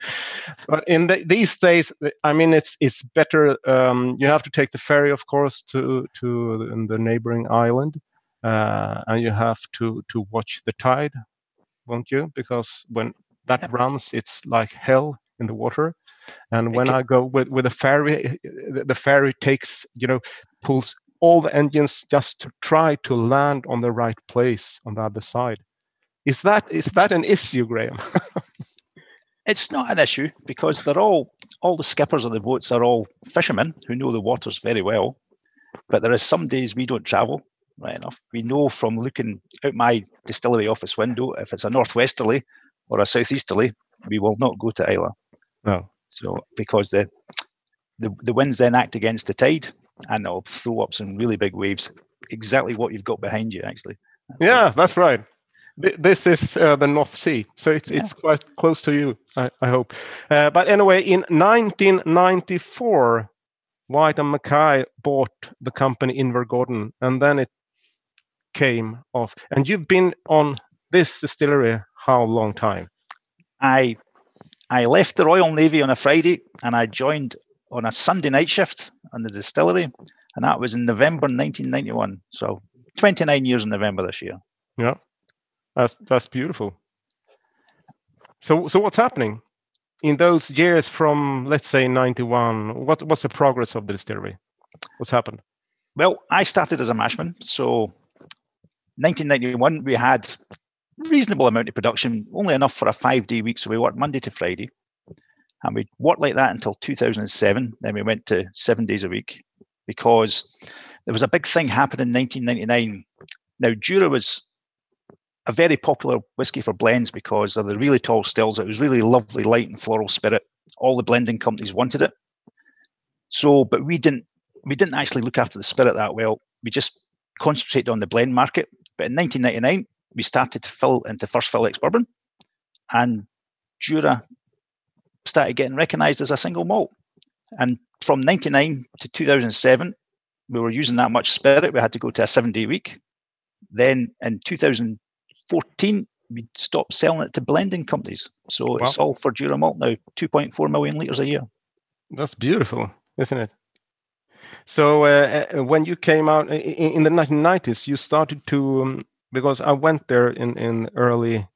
but 0.68 0.82
in 0.88 1.06
the, 1.06 1.22
these 1.24 1.56
days, 1.56 1.92
I 2.24 2.32
mean, 2.32 2.52
it's 2.52 2.76
it's 2.80 3.02
better. 3.02 3.56
Um, 3.68 4.16
you 4.18 4.26
have 4.26 4.42
to 4.42 4.50
take 4.50 4.72
the 4.72 4.78
ferry, 4.78 5.12
of 5.12 5.26
course, 5.26 5.62
to 5.70 6.08
to 6.14 6.86
the 6.88 6.98
neighboring 6.98 7.46
island 7.50 8.00
uh, 8.42 9.02
and 9.06 9.22
you 9.22 9.30
have 9.30 9.58
to 9.72 10.02
to 10.10 10.26
watch 10.30 10.62
the 10.66 10.72
tide, 10.74 11.12
won't 11.86 12.10
you? 12.10 12.30
Because 12.34 12.84
when 12.88 13.12
that 13.46 13.62
yeah. 13.62 13.68
runs, 13.70 14.10
it's 14.12 14.44
like 14.46 14.72
hell 14.72 15.18
in 15.40 15.46
the 15.46 15.54
water. 15.54 15.94
And 16.50 16.74
when 16.74 16.88
I 16.90 17.02
go 17.02 17.24
with 17.24 17.48
with 17.48 17.66
a 17.66 17.70
ferry, 17.70 18.38
the 18.42 18.94
ferry 18.94 19.32
takes 19.40 19.86
you 19.94 20.06
know 20.06 20.20
pulls 20.62 20.94
all 21.20 21.40
the 21.40 21.54
engines 21.54 22.04
just 22.10 22.40
to 22.40 22.50
try 22.60 22.96
to 23.04 23.14
land 23.14 23.64
on 23.68 23.80
the 23.80 23.92
right 23.92 24.18
place 24.28 24.80
on 24.84 24.94
the 24.94 25.02
other 25.02 25.20
side. 25.20 25.58
Is 26.24 26.42
that 26.42 26.64
is 26.70 26.86
that 26.86 27.12
an 27.12 27.24
issue, 27.24 27.66
Graham? 27.66 27.96
it's 29.46 29.70
not 29.70 29.90
an 29.90 29.98
issue 29.98 30.28
because 30.46 30.82
they're 30.82 30.98
all 30.98 31.32
all 31.62 31.76
the 31.76 31.84
skippers 31.84 32.24
of 32.24 32.32
the 32.32 32.40
boats 32.40 32.72
are 32.72 32.84
all 32.84 33.06
fishermen 33.24 33.74
who 33.86 33.94
know 33.94 34.12
the 34.12 34.20
waters 34.20 34.58
very 34.58 34.82
well. 34.82 35.16
But 35.88 36.02
there 36.02 36.12
is 36.12 36.22
some 36.22 36.48
days 36.48 36.74
we 36.74 36.86
don't 36.86 37.04
travel 37.04 37.42
right 37.78 37.96
enough. 37.96 38.22
We 38.32 38.42
know 38.42 38.68
from 38.68 38.98
looking 38.98 39.40
out 39.64 39.74
my 39.74 40.04
distillery 40.26 40.68
office 40.68 40.96
window 40.96 41.32
if 41.32 41.52
it's 41.52 41.64
a 41.64 41.70
northwesterly 41.70 42.44
or 42.88 43.00
a 43.00 43.06
southeasterly, 43.06 43.72
we 44.08 44.18
will 44.18 44.36
not 44.38 44.58
go 44.58 44.70
to 44.70 44.90
Islay. 44.90 45.10
No. 45.64 45.90
So 46.08 46.38
because 46.56 46.90
the 46.90 47.08
the, 47.98 48.14
the 48.22 48.34
winds 48.34 48.58
then 48.58 48.74
act 48.74 48.94
against 48.94 49.26
the 49.26 49.34
tide 49.34 49.68
and 50.08 50.26
it'll 50.26 50.42
throw 50.42 50.80
up 50.80 50.94
some 50.94 51.16
really 51.16 51.36
big 51.36 51.54
waves. 51.54 51.90
Exactly 52.30 52.74
what 52.74 52.92
you've 52.92 53.04
got 53.04 53.20
behind 53.20 53.54
you, 53.54 53.62
actually. 53.62 53.96
That's 54.28 54.40
yeah, 54.40 54.64
right. 54.64 54.74
that's 54.74 54.96
right. 54.96 55.24
This 55.76 56.26
is 56.26 56.56
uh, 56.56 56.76
the 56.76 56.86
North 56.86 57.14
Sea, 57.14 57.44
so 57.54 57.70
it's 57.70 57.90
yeah. 57.90 57.98
it's 57.98 58.14
quite 58.14 58.56
close 58.56 58.80
to 58.82 58.92
you, 58.92 59.18
I, 59.36 59.50
I 59.60 59.68
hope. 59.68 59.92
Uh, 60.30 60.48
but 60.48 60.68
anyway, 60.68 61.02
in 61.02 61.20
1994, 61.28 63.30
Whyte 63.88 64.18
and 64.18 64.30
Mackay 64.30 64.86
bought 65.02 65.50
the 65.60 65.70
company 65.70 66.18
Invergordon, 66.18 66.92
and 67.02 67.20
then 67.20 67.38
it 67.38 67.50
came 68.56 68.98
off. 69.12 69.34
And 69.50 69.68
you've 69.68 69.86
been 69.86 70.14
on 70.28 70.56
this 70.90 71.20
distillery 71.20 71.80
how 72.06 72.22
long 72.22 72.54
time? 72.54 72.88
I 73.60 73.96
I 74.70 74.86
left 74.86 75.16
the 75.16 75.24
Royal 75.24 75.52
Navy 75.52 75.82
on 75.82 75.90
a 75.90 75.94
Friday 75.94 76.40
and 76.64 76.74
I 76.74 76.86
joined 76.86 77.36
on 77.70 77.84
a 77.84 77.92
Sunday 77.92 78.30
night 78.30 78.48
shift 78.48 78.90
on 79.12 79.22
the 79.22 79.28
distillery, 79.28 79.84
and 79.84 80.44
that 80.44 80.60
was 80.60 80.74
in 80.74 80.84
November 80.84 81.26
1991. 81.26 82.20
So 82.30 82.62
29 82.98 83.44
years 83.44 83.64
in 83.64 83.70
November 83.70 84.06
this 84.06 84.22
year. 84.22 84.38
Yeah, 84.78 84.94
that's 85.74 85.94
that's 86.08 86.28
beautiful. 86.28 86.74
So 88.40 88.68
so 88.68 88.80
what's 88.80 88.96
happening 88.96 89.40
in 90.02 90.16
those 90.16 90.50
years 90.50 90.88
from 90.88 91.46
let's 91.46 91.68
say 91.68 91.88
91? 91.88 92.86
What 92.86 93.02
what's 93.02 93.22
the 93.22 93.28
progress 93.28 93.74
of 93.74 93.86
the 93.86 93.92
distillery? 93.92 94.36
What's 94.98 95.10
happened? 95.10 95.40
Well, 95.96 96.16
I 96.30 96.44
started 96.44 96.80
as 96.80 96.90
a 96.90 96.94
mashman, 96.94 97.34
so 97.40 97.92
1991, 98.96 99.84
we 99.84 99.94
had 99.94 100.34
reasonable 101.10 101.46
amount 101.46 101.68
of 101.68 101.74
production, 101.74 102.26
only 102.32 102.54
enough 102.54 102.72
for 102.72 102.88
a 102.88 102.92
five 102.92 103.26
day 103.26 103.42
week. 103.42 103.58
So 103.58 103.70
we 103.70 103.78
worked 103.78 103.98
Monday 103.98 104.20
to 104.20 104.30
Friday. 104.30 104.70
And 105.62 105.74
we 105.74 105.88
worked 105.98 106.20
like 106.20 106.36
that 106.36 106.52
until 106.52 106.74
2007. 106.74 107.72
Then 107.80 107.94
we 107.94 108.02
went 108.02 108.26
to 108.26 108.44
seven 108.52 108.86
days 108.86 109.04
a 109.04 109.08
week 109.08 109.42
because 109.86 110.48
there 111.04 111.12
was 111.12 111.22
a 111.22 111.28
big 111.28 111.46
thing 111.46 111.68
happening 111.68 112.08
in 112.08 112.14
1999. 112.14 113.04
Now, 113.58 113.74
Jura 113.74 114.08
was 114.08 114.46
a 115.46 115.52
very 115.52 115.76
popular 115.76 116.18
whiskey 116.36 116.60
for 116.60 116.72
blends 116.72 117.10
because 117.10 117.56
of 117.56 117.66
the 117.66 117.78
really 117.78 117.98
tall 117.98 118.24
stills. 118.24 118.58
It 118.58 118.66
was 118.66 118.80
really 118.80 119.02
lovely, 119.02 119.44
light 119.44 119.68
and 119.68 119.80
floral 119.80 120.08
spirit. 120.08 120.42
All 120.78 120.96
the 120.96 121.02
blending 121.02 121.38
companies 121.38 121.72
wanted 121.72 122.02
it. 122.02 122.12
So, 123.28 123.64
but 123.64 123.84
we 123.84 123.98
didn't 123.98 124.24
we 124.64 124.74
didn't 124.74 124.94
actually 124.94 125.22
look 125.22 125.38
after 125.38 125.58
the 125.58 125.62
spirit 125.62 125.94
that 125.94 126.14
well. 126.14 126.40
We 126.64 126.70
just 126.70 127.00
concentrated 127.38 127.88
on 127.88 128.00
the 128.00 128.06
blend 128.06 128.34
market. 128.34 128.68
But 128.96 129.08
in 129.08 129.16
1999, 129.16 129.86
we 130.14 130.22
started 130.22 130.62
to 130.62 130.68
fill 130.68 131.02
into 131.02 131.26
first 131.26 131.50
fill 131.50 131.66
ex 131.66 131.78
bourbon, 131.78 132.06
and 132.92 133.26
Jura 133.80 134.24
started 135.24 135.56
getting 135.56 135.76
recognised 135.76 136.20
as 136.20 136.30
a 136.30 136.36
single 136.36 136.64
malt. 136.64 136.92
And 137.58 137.78
from 138.02 138.20
99 138.20 138.84
to 139.00 139.08
2007, 139.08 139.94
we 140.48 140.60
were 140.60 140.70
using 140.70 140.96
that 140.96 141.10
much 141.10 141.32
spirit. 141.32 141.72
We 141.72 141.80
had 141.80 141.92
to 141.92 141.98
go 141.98 142.10
to 142.10 142.22
a 142.22 142.26
seven 142.26 142.52
day 142.52 142.66
week. 142.66 143.00
Then 143.70 144.14
in 144.22 144.40
2014, 144.44 146.06
we 146.30 146.48
stopped 146.56 146.92
selling 146.92 147.26
it 147.26 147.32
to 147.34 147.40
blending 147.40 147.84
companies. 147.84 148.30
So 148.50 148.66
wow. 148.66 148.76
it's 148.76 148.98
all 148.98 149.14
for 149.14 149.30
Jura 149.30 149.58
malt 149.58 149.78
now, 149.78 149.94
2.4 150.16 150.70
million 150.70 150.98
litres 150.98 151.20
a 151.20 151.26
year. 151.26 151.42
That's 152.10 152.34
beautiful, 152.34 152.90
isn't 153.18 153.38
it? 153.38 153.50
So 154.64 155.04
uh, 155.04 155.46
uh 155.54 155.64
when 155.64 155.84
you 155.84 155.96
came 155.96 156.28
out 156.28 156.48
in, 156.48 156.92
in, 156.92 157.02
the 157.02 157.10
1990s, 157.10 157.86
you 157.86 157.96
started 157.96 158.46
to 158.46 158.82
um, 158.82 159.06
because 159.32 159.60
I 159.60 159.72
went 159.72 160.08
there 160.08 160.30
in 160.30 160.58
in 160.58 160.88
early 160.96 161.46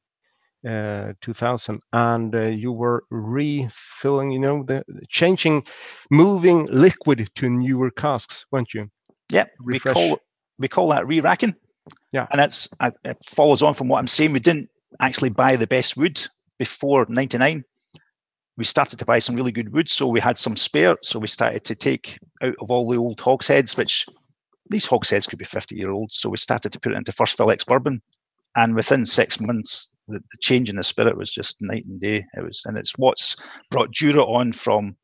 uh, 0.68 1.14
2000 1.22 1.80
and 1.94 2.34
uh, 2.34 2.42
you 2.42 2.70
were 2.70 3.04
refilling 3.10 4.30
you 4.30 4.38
know 4.38 4.62
the 4.62 4.84
changing 5.08 5.64
moving 6.10 6.66
liquid 6.66 7.30
to 7.36 7.48
newer 7.48 7.90
casks 7.90 8.44
weren't 8.52 8.74
you? 8.74 8.90
Yeah 9.30 9.46
Refresh. 9.58 9.94
we 9.94 10.08
call 10.08 10.20
we 10.58 10.68
call 10.68 10.88
that 10.90 11.06
re-racking. 11.06 11.54
Yeah. 12.12 12.26
And 12.30 12.40
it's 12.40 12.68
it 13.04 13.16
follows 13.26 13.62
on 13.62 13.74
from 13.74 13.88
what 13.88 13.98
i'm 13.98 14.06
saying. 14.06 14.32
We 14.32 14.40
didn't 14.40 14.68
actually 15.00 15.30
buy 15.30 15.56
the 15.56 15.66
best 15.66 15.96
wood 15.96 16.20
before 16.58 17.06
99 17.08 17.64
we 18.60 18.64
started 18.64 18.98
to 18.98 19.06
buy 19.06 19.18
some 19.18 19.36
really 19.36 19.52
good 19.52 19.72
wood 19.72 19.88
so 19.88 20.06
we 20.06 20.20
had 20.20 20.36
some 20.36 20.54
spare 20.54 20.94
so 21.02 21.18
we 21.18 21.26
started 21.26 21.64
to 21.64 21.74
take 21.74 22.18
out 22.42 22.54
of 22.60 22.70
all 22.70 22.90
the 22.90 22.98
old 22.98 23.18
hogsheads 23.18 23.74
which 23.74 24.06
these 24.68 24.84
hogsheads 24.84 25.26
could 25.26 25.38
be 25.38 25.46
50 25.46 25.76
year 25.76 25.90
old 25.90 26.12
so 26.12 26.28
we 26.28 26.36
started 26.36 26.70
to 26.70 26.78
put 26.78 26.92
it 26.92 26.96
into 26.96 27.10
first 27.10 27.38
fill 27.38 27.50
ex 27.50 27.64
bourbon. 27.64 28.02
And 28.56 28.74
within 28.74 29.06
six 29.06 29.40
months 29.40 29.94
the, 30.08 30.18
the, 30.18 30.38
change 30.42 30.68
in 30.68 30.76
the 30.76 30.82
spirit 30.82 31.16
was 31.16 31.32
just 31.32 31.62
night 31.62 31.86
and 31.86 31.98
day. 31.98 32.26
It 32.36 32.44
was 32.44 32.62
and 32.66 32.76
it's 32.76 32.98
what's 32.98 33.34
brought 33.70 33.92
Jura 33.92 34.26
on 34.26 34.52
from 34.52 34.94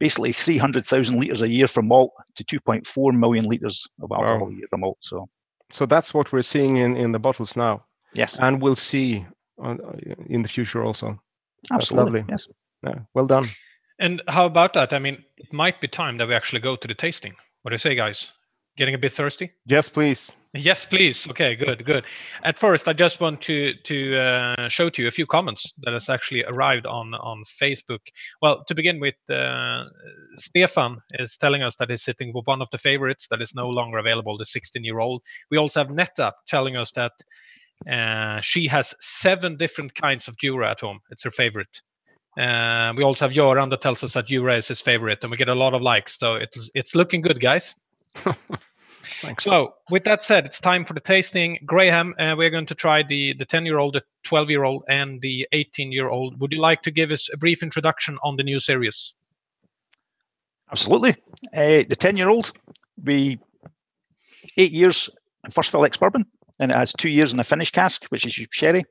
basically 0.00 0.32
300,000 0.32 1.20
litres 1.20 1.42
a 1.42 1.48
year 1.48 1.68
for 1.68 1.82
malt 1.82 2.10
to 2.34 2.42
2.4 2.42 3.16
million 3.16 3.44
litres 3.44 3.86
of 4.02 4.10
alcohol 4.10 4.40
wow. 4.40 4.48
a 4.48 4.54
year 4.54 4.66
for 4.68 4.78
malt 4.78 4.98
so. 4.98 5.28
So 5.70 5.86
that's 5.86 6.12
what 6.12 6.32
we're 6.32 6.42
seeing 6.42 6.78
in 6.78 6.96
in 6.96 7.12
the 7.12 7.20
bottles 7.20 7.54
now. 7.54 7.84
Yes. 8.12 8.40
And 8.40 8.60
we'll 8.60 8.74
see 8.74 9.24
on, 9.58 9.78
in 10.26 10.42
the 10.42 10.48
future 10.48 10.82
also. 10.82 11.22
Absolutely 11.70 12.24
yes 12.28 12.48
yeah, 12.84 12.98
well 13.14 13.26
done 13.26 13.48
and 13.98 14.22
how 14.28 14.46
about 14.46 14.72
that 14.72 14.92
i 14.92 14.98
mean 14.98 15.24
it 15.36 15.52
might 15.52 15.80
be 15.80 15.88
time 15.88 16.18
that 16.18 16.28
we 16.28 16.34
actually 16.34 16.60
go 16.60 16.76
to 16.76 16.88
the 16.88 16.94
tasting 16.94 17.34
what 17.62 17.70
do 17.70 17.74
you 17.74 17.78
say 17.78 17.94
guys 17.94 18.30
getting 18.76 18.94
a 18.94 18.98
bit 18.98 19.12
thirsty 19.12 19.50
yes 19.66 19.88
please 19.88 20.32
Yes, 20.54 20.84
please. 20.84 21.26
Okay, 21.28 21.54
good, 21.54 21.82
good. 21.86 22.04
At 22.44 22.58
first, 22.58 22.86
I 22.86 22.92
just 22.92 23.20
want 23.20 23.40
to 23.42 23.72
to 23.84 24.16
uh, 24.18 24.68
show 24.68 24.90
to 24.90 25.00
you 25.00 25.08
a 25.08 25.10
few 25.10 25.24
comments 25.24 25.72
that 25.78 25.94
has 25.94 26.10
actually 26.10 26.44
arrived 26.44 26.84
on 26.84 27.14
on 27.14 27.44
Facebook. 27.44 28.00
Well, 28.42 28.62
to 28.64 28.74
begin 28.74 29.00
with, 29.00 29.14
uh, 29.30 29.84
Stefan 30.34 30.98
is 31.12 31.38
telling 31.38 31.62
us 31.62 31.76
that 31.76 31.88
he's 31.88 32.02
sitting 32.02 32.34
with 32.34 32.46
one 32.46 32.60
of 32.60 32.68
the 32.70 32.76
favorites 32.76 33.28
that 33.30 33.40
is 33.40 33.54
no 33.54 33.66
longer 33.66 33.96
available, 33.96 34.36
the 34.36 34.44
16-year-old. 34.44 35.22
We 35.50 35.56
also 35.56 35.80
have 35.80 35.90
Netta 35.90 36.34
telling 36.46 36.76
us 36.76 36.92
that 36.92 37.12
uh, 37.90 38.42
she 38.42 38.66
has 38.66 38.94
seven 39.00 39.56
different 39.56 39.94
kinds 39.94 40.28
of 40.28 40.36
Jura 40.36 40.72
at 40.72 40.80
home. 40.80 41.00
It's 41.10 41.24
her 41.24 41.30
favorite. 41.30 41.80
Uh, 42.38 42.92
we 42.96 43.02
also 43.02 43.26
have 43.26 43.32
Joran 43.32 43.68
that 43.68 43.82
tells 43.82 44.02
us 44.02 44.14
that 44.14 44.26
Jura 44.26 44.56
is 44.56 44.68
his 44.68 44.80
favorite, 44.80 45.22
and 45.22 45.30
we 45.30 45.36
get 45.36 45.48
a 45.48 45.54
lot 45.54 45.74
of 45.74 45.82
likes. 45.82 46.18
So 46.18 46.34
it's 46.34 46.70
it's 46.74 46.94
looking 46.94 47.20
good, 47.20 47.40
guys. 47.40 47.74
Thanks. 49.20 49.44
So, 49.44 49.74
with 49.90 50.04
that 50.04 50.22
said, 50.22 50.46
it's 50.46 50.60
time 50.60 50.84
for 50.84 50.94
the 50.94 51.00
tasting. 51.00 51.58
Graham, 51.66 52.14
uh, 52.18 52.34
we're 52.36 52.50
going 52.50 52.66
to 52.66 52.74
try 52.74 53.02
the 53.02 53.34
the 53.34 53.44
10 53.44 53.66
year 53.66 53.78
old, 53.78 53.94
the 53.94 54.02
12 54.24 54.50
year 54.50 54.64
old, 54.64 54.84
and 54.88 55.20
the 55.20 55.46
18 55.52 55.92
year 55.92 56.08
old. 56.08 56.40
Would 56.40 56.52
you 56.52 56.60
like 56.60 56.82
to 56.82 56.90
give 56.90 57.10
us 57.10 57.28
a 57.32 57.36
brief 57.36 57.62
introduction 57.62 58.18
on 58.22 58.36
the 58.36 58.42
new 58.42 58.58
series? 58.58 59.14
Absolutely. 60.70 61.16
Uh, 61.54 61.84
the 61.88 61.96
10 61.98 62.16
year 62.16 62.30
old, 62.30 62.52
we 63.04 63.38
eight 64.56 64.72
years 64.72 65.10
in 65.44 65.50
first 65.50 65.70
fill 65.70 65.84
ex 65.84 65.96
bourbon, 65.96 66.24
and 66.60 66.70
it 66.70 66.76
has 66.76 66.92
two 66.92 67.10
years 67.10 67.32
in 67.32 67.40
a 67.40 67.44
finish 67.44 67.70
cask, 67.70 68.04
which 68.06 68.24
is 68.24 68.32
sherry. 68.50 68.84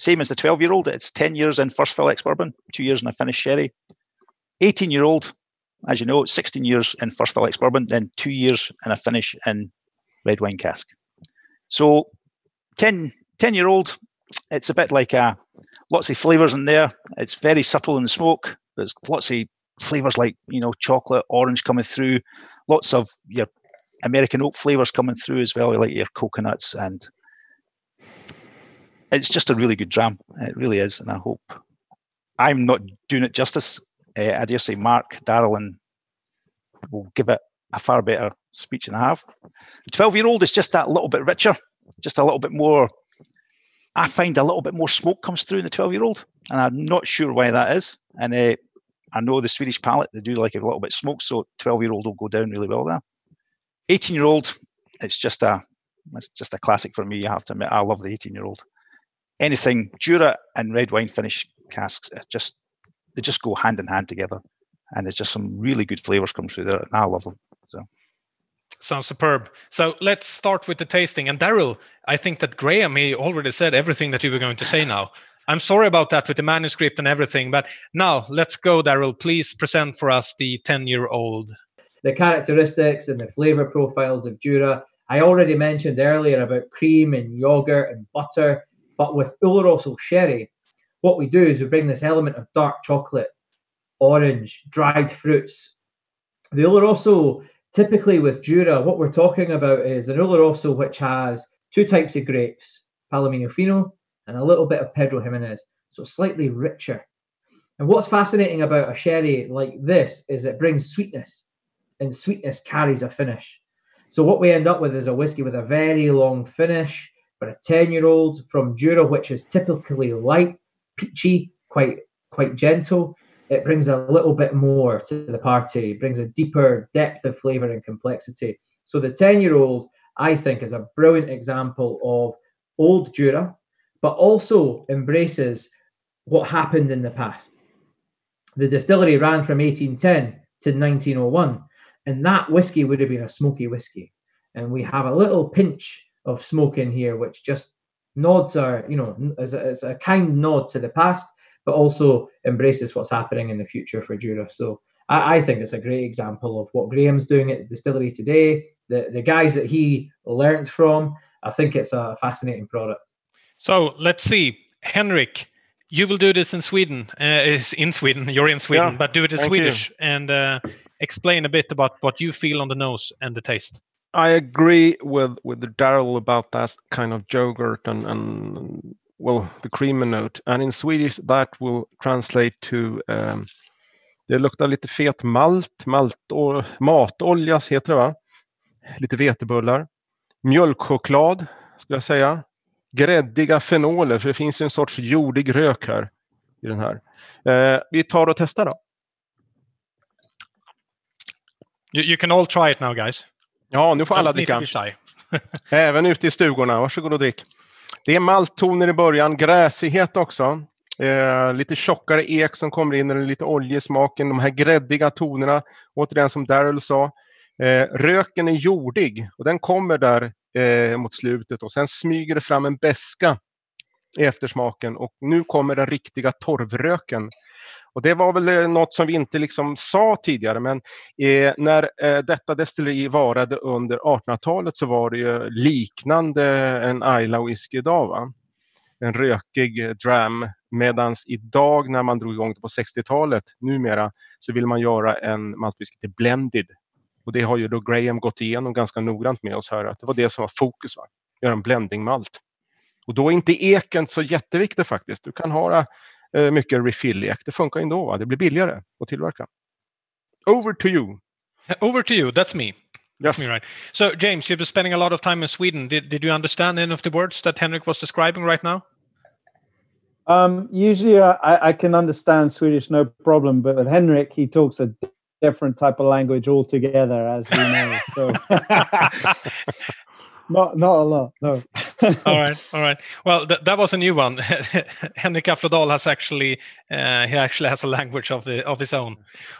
Same 0.00 0.22
as 0.22 0.30
the 0.30 0.34
12 0.34 0.62
year 0.62 0.72
old, 0.72 0.88
it's 0.88 1.10
10 1.10 1.34
years 1.34 1.58
in 1.58 1.68
first 1.68 1.94
fill 1.94 2.08
ex 2.08 2.22
bourbon, 2.22 2.54
two 2.72 2.82
years 2.82 3.02
in 3.02 3.08
a 3.08 3.12
finish 3.12 3.36
sherry. 3.36 3.70
18 4.62 4.90
year 4.90 5.04
old, 5.04 5.34
as 5.88 6.00
you 6.00 6.06
know, 6.06 6.24
16 6.24 6.64
years 6.64 6.96
in 7.02 7.10
first 7.10 7.34
fill 7.34 7.46
ex 7.46 7.58
bourbon, 7.58 7.86
then 7.86 8.10
two 8.16 8.30
years 8.30 8.72
in 8.86 8.92
a 8.92 8.96
finish 8.96 9.36
in 9.44 9.70
red 10.24 10.40
wine 10.40 10.56
cask. 10.56 10.88
So 11.68 12.08
10, 12.78 13.12
10 13.38 13.54
year 13.54 13.68
old, 13.68 13.98
it's 14.50 14.70
a 14.70 14.74
bit 14.74 14.90
like 14.90 15.12
a, 15.12 15.36
lots 15.90 16.08
of 16.08 16.16
flavors 16.16 16.54
in 16.54 16.64
there. 16.64 16.94
It's 17.18 17.38
very 17.38 17.62
subtle 17.62 17.98
in 17.98 18.02
the 18.02 18.08
smoke. 18.08 18.56
There's 18.78 18.94
lots 19.06 19.30
of 19.30 19.44
flavors 19.80 20.16
like, 20.16 20.34
you 20.48 20.60
know, 20.60 20.72
chocolate, 20.78 21.26
orange 21.28 21.64
coming 21.64 21.84
through, 21.84 22.20
lots 22.68 22.94
of 22.94 23.06
your 23.28 23.48
American 24.02 24.42
oak 24.42 24.56
flavors 24.56 24.90
coming 24.90 25.16
through 25.16 25.42
as 25.42 25.54
well, 25.54 25.78
like 25.78 25.92
your 25.92 26.06
coconuts. 26.14 26.74
And 26.74 27.06
it's 29.12 29.28
just 29.28 29.50
a 29.50 29.54
really 29.54 29.76
good 29.76 29.88
dram. 29.88 30.18
It 30.40 30.56
really 30.56 30.78
is. 30.78 31.00
And 31.00 31.10
I 31.10 31.16
hope 31.18 31.40
I'm 32.38 32.64
not 32.64 32.80
doing 33.08 33.24
it 33.24 33.34
justice 33.34 33.80
uh, 34.18 34.32
I 34.38 34.44
dare 34.44 34.58
say 34.58 34.74
Mark, 34.74 35.18
Daryl, 35.24 35.56
and 35.56 35.76
will 36.90 37.10
give 37.14 37.28
it 37.28 37.40
a 37.72 37.78
far 37.78 38.02
better 38.02 38.30
speech 38.52 38.86
than 38.86 38.94
I 38.94 39.08
have. 39.08 39.24
The 39.42 39.90
12 39.92 40.16
year 40.16 40.26
old 40.26 40.42
is 40.42 40.52
just 40.52 40.72
that 40.72 40.88
little 40.88 41.08
bit 41.08 41.24
richer, 41.24 41.56
just 42.00 42.18
a 42.18 42.24
little 42.24 42.38
bit 42.38 42.52
more. 42.52 42.88
I 43.96 44.08
find 44.08 44.36
a 44.38 44.44
little 44.44 44.62
bit 44.62 44.74
more 44.74 44.88
smoke 44.88 45.22
comes 45.22 45.44
through 45.44 45.58
in 45.58 45.64
the 45.64 45.70
12 45.70 45.92
year 45.92 46.04
old, 46.04 46.24
and 46.50 46.60
I'm 46.60 46.84
not 46.84 47.06
sure 47.06 47.32
why 47.32 47.50
that 47.50 47.76
is. 47.76 47.98
And 48.18 48.34
uh, 48.34 48.56
I 49.12 49.20
know 49.20 49.40
the 49.40 49.48
Swedish 49.48 49.80
palate, 49.80 50.10
they 50.12 50.20
do 50.20 50.34
like 50.34 50.54
a 50.54 50.60
little 50.60 50.80
bit 50.80 50.92
smoke, 50.92 51.22
so 51.22 51.46
12 51.58 51.82
year 51.82 51.92
old 51.92 52.06
will 52.06 52.14
go 52.14 52.28
down 52.28 52.50
really 52.50 52.68
well 52.68 52.84
there. 52.84 53.00
18 53.88 54.14
year 54.14 54.24
old, 54.24 54.56
it's 55.02 55.18
just 55.18 55.42
a 55.42 55.60
it's 56.14 56.28
just 56.30 56.54
a 56.54 56.58
classic 56.58 56.94
for 56.94 57.04
me. 57.04 57.24
I 57.24 57.32
have 57.32 57.44
to 57.46 57.52
admit, 57.52 57.68
I 57.70 57.80
love 57.80 58.02
the 58.02 58.12
18 58.12 58.32
year 58.32 58.44
old. 58.44 58.62
Anything 59.40 59.90
Jura 59.98 60.36
and 60.54 60.74
red 60.74 60.90
wine 60.90 61.08
finish 61.08 61.48
casks, 61.70 62.10
just 62.30 62.56
they 63.16 63.22
just 63.22 63.42
go 63.42 63.54
hand 63.54 63.80
in 63.80 63.86
hand 63.86 64.08
together. 64.08 64.40
And 64.92 65.06
there's 65.06 65.16
just 65.16 65.32
some 65.32 65.58
really 65.58 65.84
good 65.84 66.00
flavors 66.00 66.32
come 66.32 66.48
through 66.48 66.64
there, 66.64 66.80
and 66.80 66.90
I 66.92 67.04
love 67.04 67.24
them. 67.24 67.38
So. 67.68 67.80
Sounds 68.80 69.06
superb. 69.06 69.50
So 69.68 69.94
let's 70.00 70.26
start 70.26 70.66
with 70.66 70.78
the 70.78 70.84
tasting. 70.84 71.28
And 71.28 71.38
Daryl, 71.38 71.78
I 72.08 72.16
think 72.16 72.38
that 72.40 72.56
Graham 72.56 72.96
he 72.96 73.14
already 73.14 73.50
said 73.50 73.74
everything 73.74 74.10
that 74.10 74.24
you 74.24 74.30
were 74.30 74.38
going 74.38 74.56
to 74.56 74.64
say 74.64 74.84
now. 74.84 75.10
I'm 75.48 75.58
sorry 75.58 75.86
about 75.86 76.10
that 76.10 76.28
with 76.28 76.36
the 76.36 76.42
manuscript 76.42 76.98
and 76.98 77.08
everything, 77.08 77.50
but 77.50 77.66
now 77.92 78.24
let's 78.28 78.56
go, 78.56 78.82
Daryl. 78.82 79.18
Please 79.18 79.52
present 79.52 79.98
for 79.98 80.10
us 80.10 80.34
the 80.38 80.58
10 80.64 80.86
year 80.86 81.08
old. 81.08 81.52
The 82.02 82.12
characteristics 82.12 83.08
and 83.08 83.20
the 83.20 83.28
flavor 83.28 83.64
profiles 83.66 84.26
of 84.26 84.40
Jura. 84.40 84.84
I 85.08 85.20
already 85.20 85.56
mentioned 85.56 85.98
earlier 85.98 86.40
about 86.40 86.70
cream 86.70 87.14
and 87.14 87.36
yogurt 87.36 87.90
and 87.90 88.06
butter, 88.14 88.64
but 89.00 89.16
with 89.16 89.34
Oloroso 89.42 89.98
sherry, 89.98 90.52
what 91.00 91.16
we 91.16 91.26
do 91.26 91.42
is 91.42 91.58
we 91.58 91.64
bring 91.64 91.86
this 91.86 92.02
element 92.02 92.36
of 92.36 92.52
dark 92.54 92.84
chocolate, 92.84 93.30
orange, 93.98 94.62
dried 94.68 95.10
fruits. 95.10 95.76
The 96.52 96.64
Oloroso, 96.64 97.42
typically 97.72 98.18
with 98.18 98.42
Jura, 98.42 98.82
what 98.82 98.98
we're 98.98 99.10
talking 99.10 99.52
about 99.52 99.86
is 99.86 100.10
an 100.10 100.18
Oloroso 100.18 100.76
which 100.76 100.98
has 100.98 101.46
two 101.72 101.86
types 101.86 102.14
of 102.14 102.26
grapes, 102.26 102.82
Palomino 103.10 103.50
Fino 103.50 103.94
and 104.26 104.36
a 104.36 104.44
little 104.44 104.66
bit 104.66 104.82
of 104.82 104.92
Pedro 104.92 105.22
Ximénez, 105.22 105.60
so 105.88 106.04
slightly 106.04 106.50
richer. 106.50 107.02
And 107.78 107.88
what's 107.88 108.06
fascinating 108.06 108.60
about 108.60 108.92
a 108.92 108.94
sherry 108.94 109.48
like 109.50 109.82
this 109.82 110.24
is 110.28 110.44
it 110.44 110.58
brings 110.58 110.90
sweetness, 110.90 111.44
and 112.00 112.14
sweetness 112.14 112.60
carries 112.66 113.02
a 113.02 113.08
finish. 113.08 113.62
So 114.10 114.24
what 114.24 114.40
we 114.40 114.52
end 114.52 114.68
up 114.68 114.82
with 114.82 114.94
is 114.94 115.06
a 115.06 115.14
whiskey 115.14 115.40
with 115.40 115.54
a 115.54 115.62
very 115.62 116.10
long 116.10 116.44
finish 116.44 117.10
for 117.40 117.48
a 117.48 117.56
10 117.64 117.90
year 117.90 118.06
old 118.06 118.44
from 118.48 118.76
Jura, 118.76 119.04
which 119.04 119.32
is 119.32 119.44
typically 119.44 120.12
light 120.12 120.56
peachy, 120.96 121.52
quite 121.68 122.00
quite 122.30 122.54
gentle. 122.54 123.16
It 123.48 123.64
brings 123.64 123.88
a 123.88 124.06
little 124.08 124.34
bit 124.34 124.54
more 124.54 125.00
to 125.08 125.24
the 125.24 125.38
party, 125.38 125.92
it 125.92 126.00
brings 126.00 126.20
a 126.20 126.28
deeper 126.28 126.88
depth 126.94 127.24
of 127.24 127.38
flavour 127.38 127.72
and 127.72 127.82
complexity. 127.82 128.60
So 128.84 129.00
the 129.00 129.10
10 129.10 129.40
year 129.40 129.56
old, 129.56 129.88
I 130.18 130.36
think, 130.36 130.62
is 130.62 130.72
a 130.72 130.86
brilliant 130.94 131.30
example 131.30 131.98
of 132.04 132.34
old 132.78 133.12
Jura, 133.12 133.56
but 134.02 134.12
also 134.12 134.84
embraces 134.88 135.68
what 136.26 136.48
happened 136.48 136.92
in 136.92 137.02
the 137.02 137.10
past. 137.10 137.56
The 138.56 138.68
distillery 138.68 139.16
ran 139.16 139.42
from 139.42 139.58
1810 139.58 140.40
to 140.62 140.78
1901, 140.78 141.64
and 142.06 142.24
that 142.24 142.50
whiskey 142.52 142.84
would 142.84 143.00
have 143.00 143.08
been 143.08 143.24
a 143.24 143.28
smoky 143.28 143.66
whiskey. 143.66 144.12
And 144.54 144.70
we 144.70 144.82
have 144.82 145.06
a 145.06 145.14
little 145.14 145.48
pinch 145.48 146.04
of 146.24 146.44
smoke 146.44 146.78
in 146.78 146.92
here, 146.92 147.16
which 147.16 147.42
just 147.42 147.70
nods 148.16 148.56
are, 148.56 148.84
you 148.88 148.96
know, 148.96 149.34
as 149.38 149.54
a, 149.54 149.60
as 149.64 149.82
a 149.82 149.94
kind 149.96 150.36
nod 150.38 150.68
to 150.70 150.78
the 150.78 150.88
past, 150.88 151.26
but 151.64 151.74
also 151.74 152.28
embraces 152.46 152.94
what's 152.94 153.10
happening 153.10 153.50
in 153.50 153.58
the 153.58 153.64
future 153.64 154.02
for 154.02 154.16
Jura. 154.16 154.48
So 154.48 154.80
I, 155.08 155.36
I 155.36 155.42
think 155.42 155.60
it's 155.60 155.72
a 155.72 155.78
great 155.78 156.04
example 156.04 156.60
of 156.60 156.68
what 156.72 156.88
Graham's 156.88 157.26
doing 157.26 157.50
at 157.50 157.58
the 157.58 157.64
distillery 157.64 158.10
today. 158.10 158.66
The 158.88 159.08
the 159.12 159.22
guys 159.22 159.54
that 159.54 159.66
he 159.66 160.10
learned 160.24 160.68
from. 160.68 161.14
I 161.42 161.50
think 161.50 161.74
it's 161.76 161.92
a 161.92 162.16
fascinating 162.20 162.66
product. 162.66 163.12
So 163.58 163.94
let's 163.98 164.24
see, 164.24 164.58
Henrik. 164.82 165.46
You 165.92 166.06
will 166.06 166.18
do 166.18 166.32
this 166.32 166.54
in 166.54 166.62
Sweden. 166.62 167.08
Uh, 167.20 167.42
is 167.44 167.72
in 167.72 167.92
Sweden. 167.92 168.28
You're 168.28 168.48
in 168.48 168.60
Sweden, 168.60 168.92
Yeah, 168.92 168.98
but 168.98 169.12
do 169.12 169.24
it 169.24 169.32
in 169.32 169.38
thank 169.38 169.48
Swedish 169.48 169.92
and 169.98 170.30
uh, 170.30 170.60
explain 171.00 171.44
a 171.44 171.48
bit 171.48 171.72
about 171.72 171.92
what 172.00 172.20
you 172.20 172.32
feel 172.32 172.62
on 172.62 172.68
the 172.68 172.74
nose 172.76 173.12
and 173.20 173.34
the 173.34 173.40
taste. 173.40 173.80
I 174.12 174.28
agree 174.30 174.96
with 175.02 175.38
with 175.44 175.60
Daryl 175.76 176.16
about 176.16 176.50
that 176.52 176.74
kind 176.90 177.12
of 177.12 177.22
yogurt 177.28 177.88
and 177.88 178.06
and 178.06 178.96
well 179.18 179.48
the 179.62 179.68
creamy 179.68 180.06
note. 180.06 180.40
And 180.46 180.62
in 180.62 180.72
Swedish 180.72 181.16
that 181.28 181.48
will 181.60 181.84
translate 182.02 182.60
to 182.60 183.00
um, 183.08 183.46
det 184.28 184.38
luktar 184.38 184.68
lite 184.68 184.88
fet 184.88 185.22
malt, 185.22 185.86
malt 185.86 186.32
och 186.32 186.64
matolja 186.80 187.60
heter 187.70 187.92
det 187.92 187.98
va? 187.98 188.14
Lite 188.98 189.16
vetebullar. 189.16 189.88
Mjölkchoklad 190.42 191.46
skulle 191.78 191.96
jag 191.96 192.04
säga. 192.04 192.44
Gräddiga 192.92 193.60
fenoler, 193.60 194.18
för 194.18 194.28
det 194.28 194.34
finns 194.34 194.60
ju 194.60 194.64
en 194.64 194.70
sorts 194.70 194.98
jordig 194.98 195.54
rök 195.54 195.88
här 195.88 196.10
i 196.62 196.66
den 196.66 196.80
här. 196.80 197.00
Eh, 197.44 197.80
vi 197.90 198.04
tar 198.04 198.26
och 198.26 198.36
testar 198.36 198.64
då. 198.64 198.80
You, 201.92 202.04
you 202.04 202.16
can 202.16 202.32
all 202.32 202.46
try 202.46 202.70
it 202.70 202.80
now, 202.80 202.94
guys. 202.94 203.26
Ja, 203.70 203.94
nu 203.94 204.04
får 204.04 204.14
alla 204.14 204.32
dricka. 204.32 204.62
Även 205.70 206.06
ute 206.06 206.26
i 206.26 206.30
stugorna. 206.30 206.80
Varsågod 206.80 207.12
och 207.12 207.18
drick. 207.18 207.44
Det 208.04 208.16
är 208.16 208.20
malttoner 208.20 208.88
i 208.88 208.92
början, 208.92 209.36
gräsighet 209.36 210.16
också. 210.16 210.62
Eh, 210.98 211.54
lite 211.54 211.76
tjockare 211.76 212.24
ek 212.24 212.56
som 212.56 212.70
kommer 212.70 212.94
in, 212.94 213.10
eller 213.10 213.22
lite 213.22 213.44
oljesmaken. 213.44 214.28
De 214.28 214.38
här 214.38 214.50
gräddiga 214.50 215.10
tonerna, 215.10 215.62
återigen 215.94 216.30
som 216.30 216.46
Daryl 216.46 216.80
sa. 216.80 217.04
Eh, 217.62 217.82
röken 217.82 218.48
är 218.48 218.52
jordig 218.52 219.28
och 219.38 219.44
den 219.44 219.58
kommer 219.58 219.98
där 219.98 220.32
eh, 220.58 220.96
mot 220.96 221.14
slutet 221.14 221.62
och 221.62 221.72
sen 221.72 221.88
smyger 221.88 222.34
det 222.34 222.40
fram 222.40 222.64
en 222.64 222.76
beska 222.76 223.38
i 224.18 224.24
eftersmaken 224.24 224.96
och 224.96 225.12
nu 225.20 225.44
kommer 225.44 225.76
den 225.76 225.86
riktiga 225.86 226.32
torvröken. 226.32 227.30
Och 227.92 228.02
det 228.02 228.14
var 228.14 228.32
väl 228.32 228.48
eh, 228.48 228.68
något 228.68 228.94
som 228.94 229.06
vi 229.06 229.12
inte 229.12 229.38
liksom 229.38 229.76
sa 229.76 230.16
tidigare, 230.22 230.60
men 230.60 230.80
eh, 231.22 231.54
när 231.58 231.90
eh, 232.02 232.18
detta 232.18 232.54
destilleri 232.54 233.08
varade 233.08 233.56
under 233.56 233.98
1800-talet 233.98 234.76
så 234.76 234.86
var 234.86 235.10
det 235.10 235.18
ju 235.18 235.50
liknande 235.50 236.44
en 236.82 237.22
Isla 237.22 237.44
whisky 237.44 237.78
idag. 237.78 238.08
Va? 238.08 238.32
En 239.04 239.12
rökig 239.14 239.98
dram. 240.04 240.48
Medan 240.70 241.14
idag 241.26 241.90
när 241.90 242.02
man 242.02 242.18
drog 242.18 242.32
igång 242.34 242.54
det 242.54 242.60
på 242.60 242.68
60-talet, 242.68 243.44
numera, 243.60 244.12
så 244.38 244.52
vill 244.52 244.66
man 244.66 244.80
göra 244.80 245.14
en 245.14 245.58
maltwhisky 245.58 245.96
till 246.00 246.10
blended. 246.10 246.66
Och 247.24 247.32
det 247.32 247.40
har 247.40 247.56
ju 247.56 247.68
då 247.68 247.80
Graham 247.80 248.20
gått 248.20 248.40
igenom 248.40 248.72
ganska 248.72 249.00
noggrant 249.00 249.42
med 249.42 249.56
oss 249.56 249.70
här, 249.70 249.84
att 249.84 250.00
det 250.00 250.06
var 250.06 250.14
det 250.14 250.30
som 250.30 250.42
var 250.42 250.50
fokus. 250.58 250.96
Va? 250.96 251.02
Göra 251.42 251.52
en 251.52 251.62
blending 251.62 252.04
malt. 252.04 252.40
Och 253.10 253.14
då 253.14 253.28
är 253.28 253.32
inte 253.32 253.64
eken 253.66 254.06
så 254.06 254.22
jätteviktig 254.22 254.86
faktiskt. 254.86 255.24
Du 255.24 255.32
kan 255.32 255.50
ha 255.50 255.86
eh, 256.36 256.50
mycket 256.50 256.84
refill-ek. 256.84 257.44
Det 257.44 257.52
funkar 257.52 257.80
ändå. 257.80 258.06
Va? 258.06 258.18
Det 258.18 258.26
blir 258.26 258.38
billigare 258.38 258.80
att 259.00 259.08
tillverka. 259.08 259.46
Over 260.46 260.72
to 260.72 260.88
you. 260.88 261.18
Over 261.80 262.02
to 262.02 262.12
you. 262.12 262.30
That's 262.30 262.56
me. 262.56 262.64
Yes. 262.64 262.74
That's 263.20 263.38
me, 263.40 263.54
right? 263.54 263.62
So, 263.92 264.10
James, 264.18 264.50
you've 264.50 264.58
been 264.58 264.66
spending 264.66 264.92
a 264.92 264.96
lot 264.96 265.12
of 265.12 265.20
time 265.20 265.42
in 265.42 265.48
Sweden. 265.48 265.88
Did, 265.88 266.08
did 266.08 266.24
you 266.24 266.34
understand 266.34 266.78
any 266.78 266.92
of 266.92 267.02
the 267.02 267.10
words 267.10 267.42
that 267.42 267.58
Henrik 267.58 267.86
was 267.86 267.98
describing 267.98 268.44
right 268.44 268.62
now? 268.62 268.84
Um, 270.28 270.68
usually, 270.70 271.18
uh, 271.18 271.36
I, 271.42 271.68
I 271.68 271.72
can 271.72 271.96
understand 271.96 272.52
Swedish 272.52 272.90
no 272.90 273.04
problem, 273.04 273.60
but 273.60 273.74
with 273.74 273.88
Henrik, 273.88 274.32
he 274.32 274.46
talks 274.46 274.78
a 274.78 274.94
different 275.42 275.78
type 275.78 275.98
of 275.98 276.06
language 276.06 276.46
altogether, 276.46 277.28
as 277.28 277.50
we 277.50 277.56
know. 277.56 277.98
So, 278.14 278.32
not 280.48 280.76
not 280.76 280.94
a 280.94 281.02
lot. 281.02 281.32
No. 281.42 281.60
all 282.26 282.38
right, 282.38 282.58
all 282.72 282.80
right. 282.80 282.98
Well, 283.24 283.46
th- 283.46 283.60
that 283.64 283.78
was 283.78 283.92
a 283.92 283.96
new 283.96 284.14
one. 284.14 284.38
Henrik 285.16 285.44
Aflodal 285.44 285.90
has 285.90 286.06
actually 286.06 286.58
uh, 286.90 287.26
he 287.26 287.36
actually 287.36 287.68
has 287.68 287.82
a 287.82 287.86
language 287.86 288.30
of 288.30 288.44
the 288.44 288.66
of 288.66 288.78
his 288.78 288.92
own. 288.92 289.16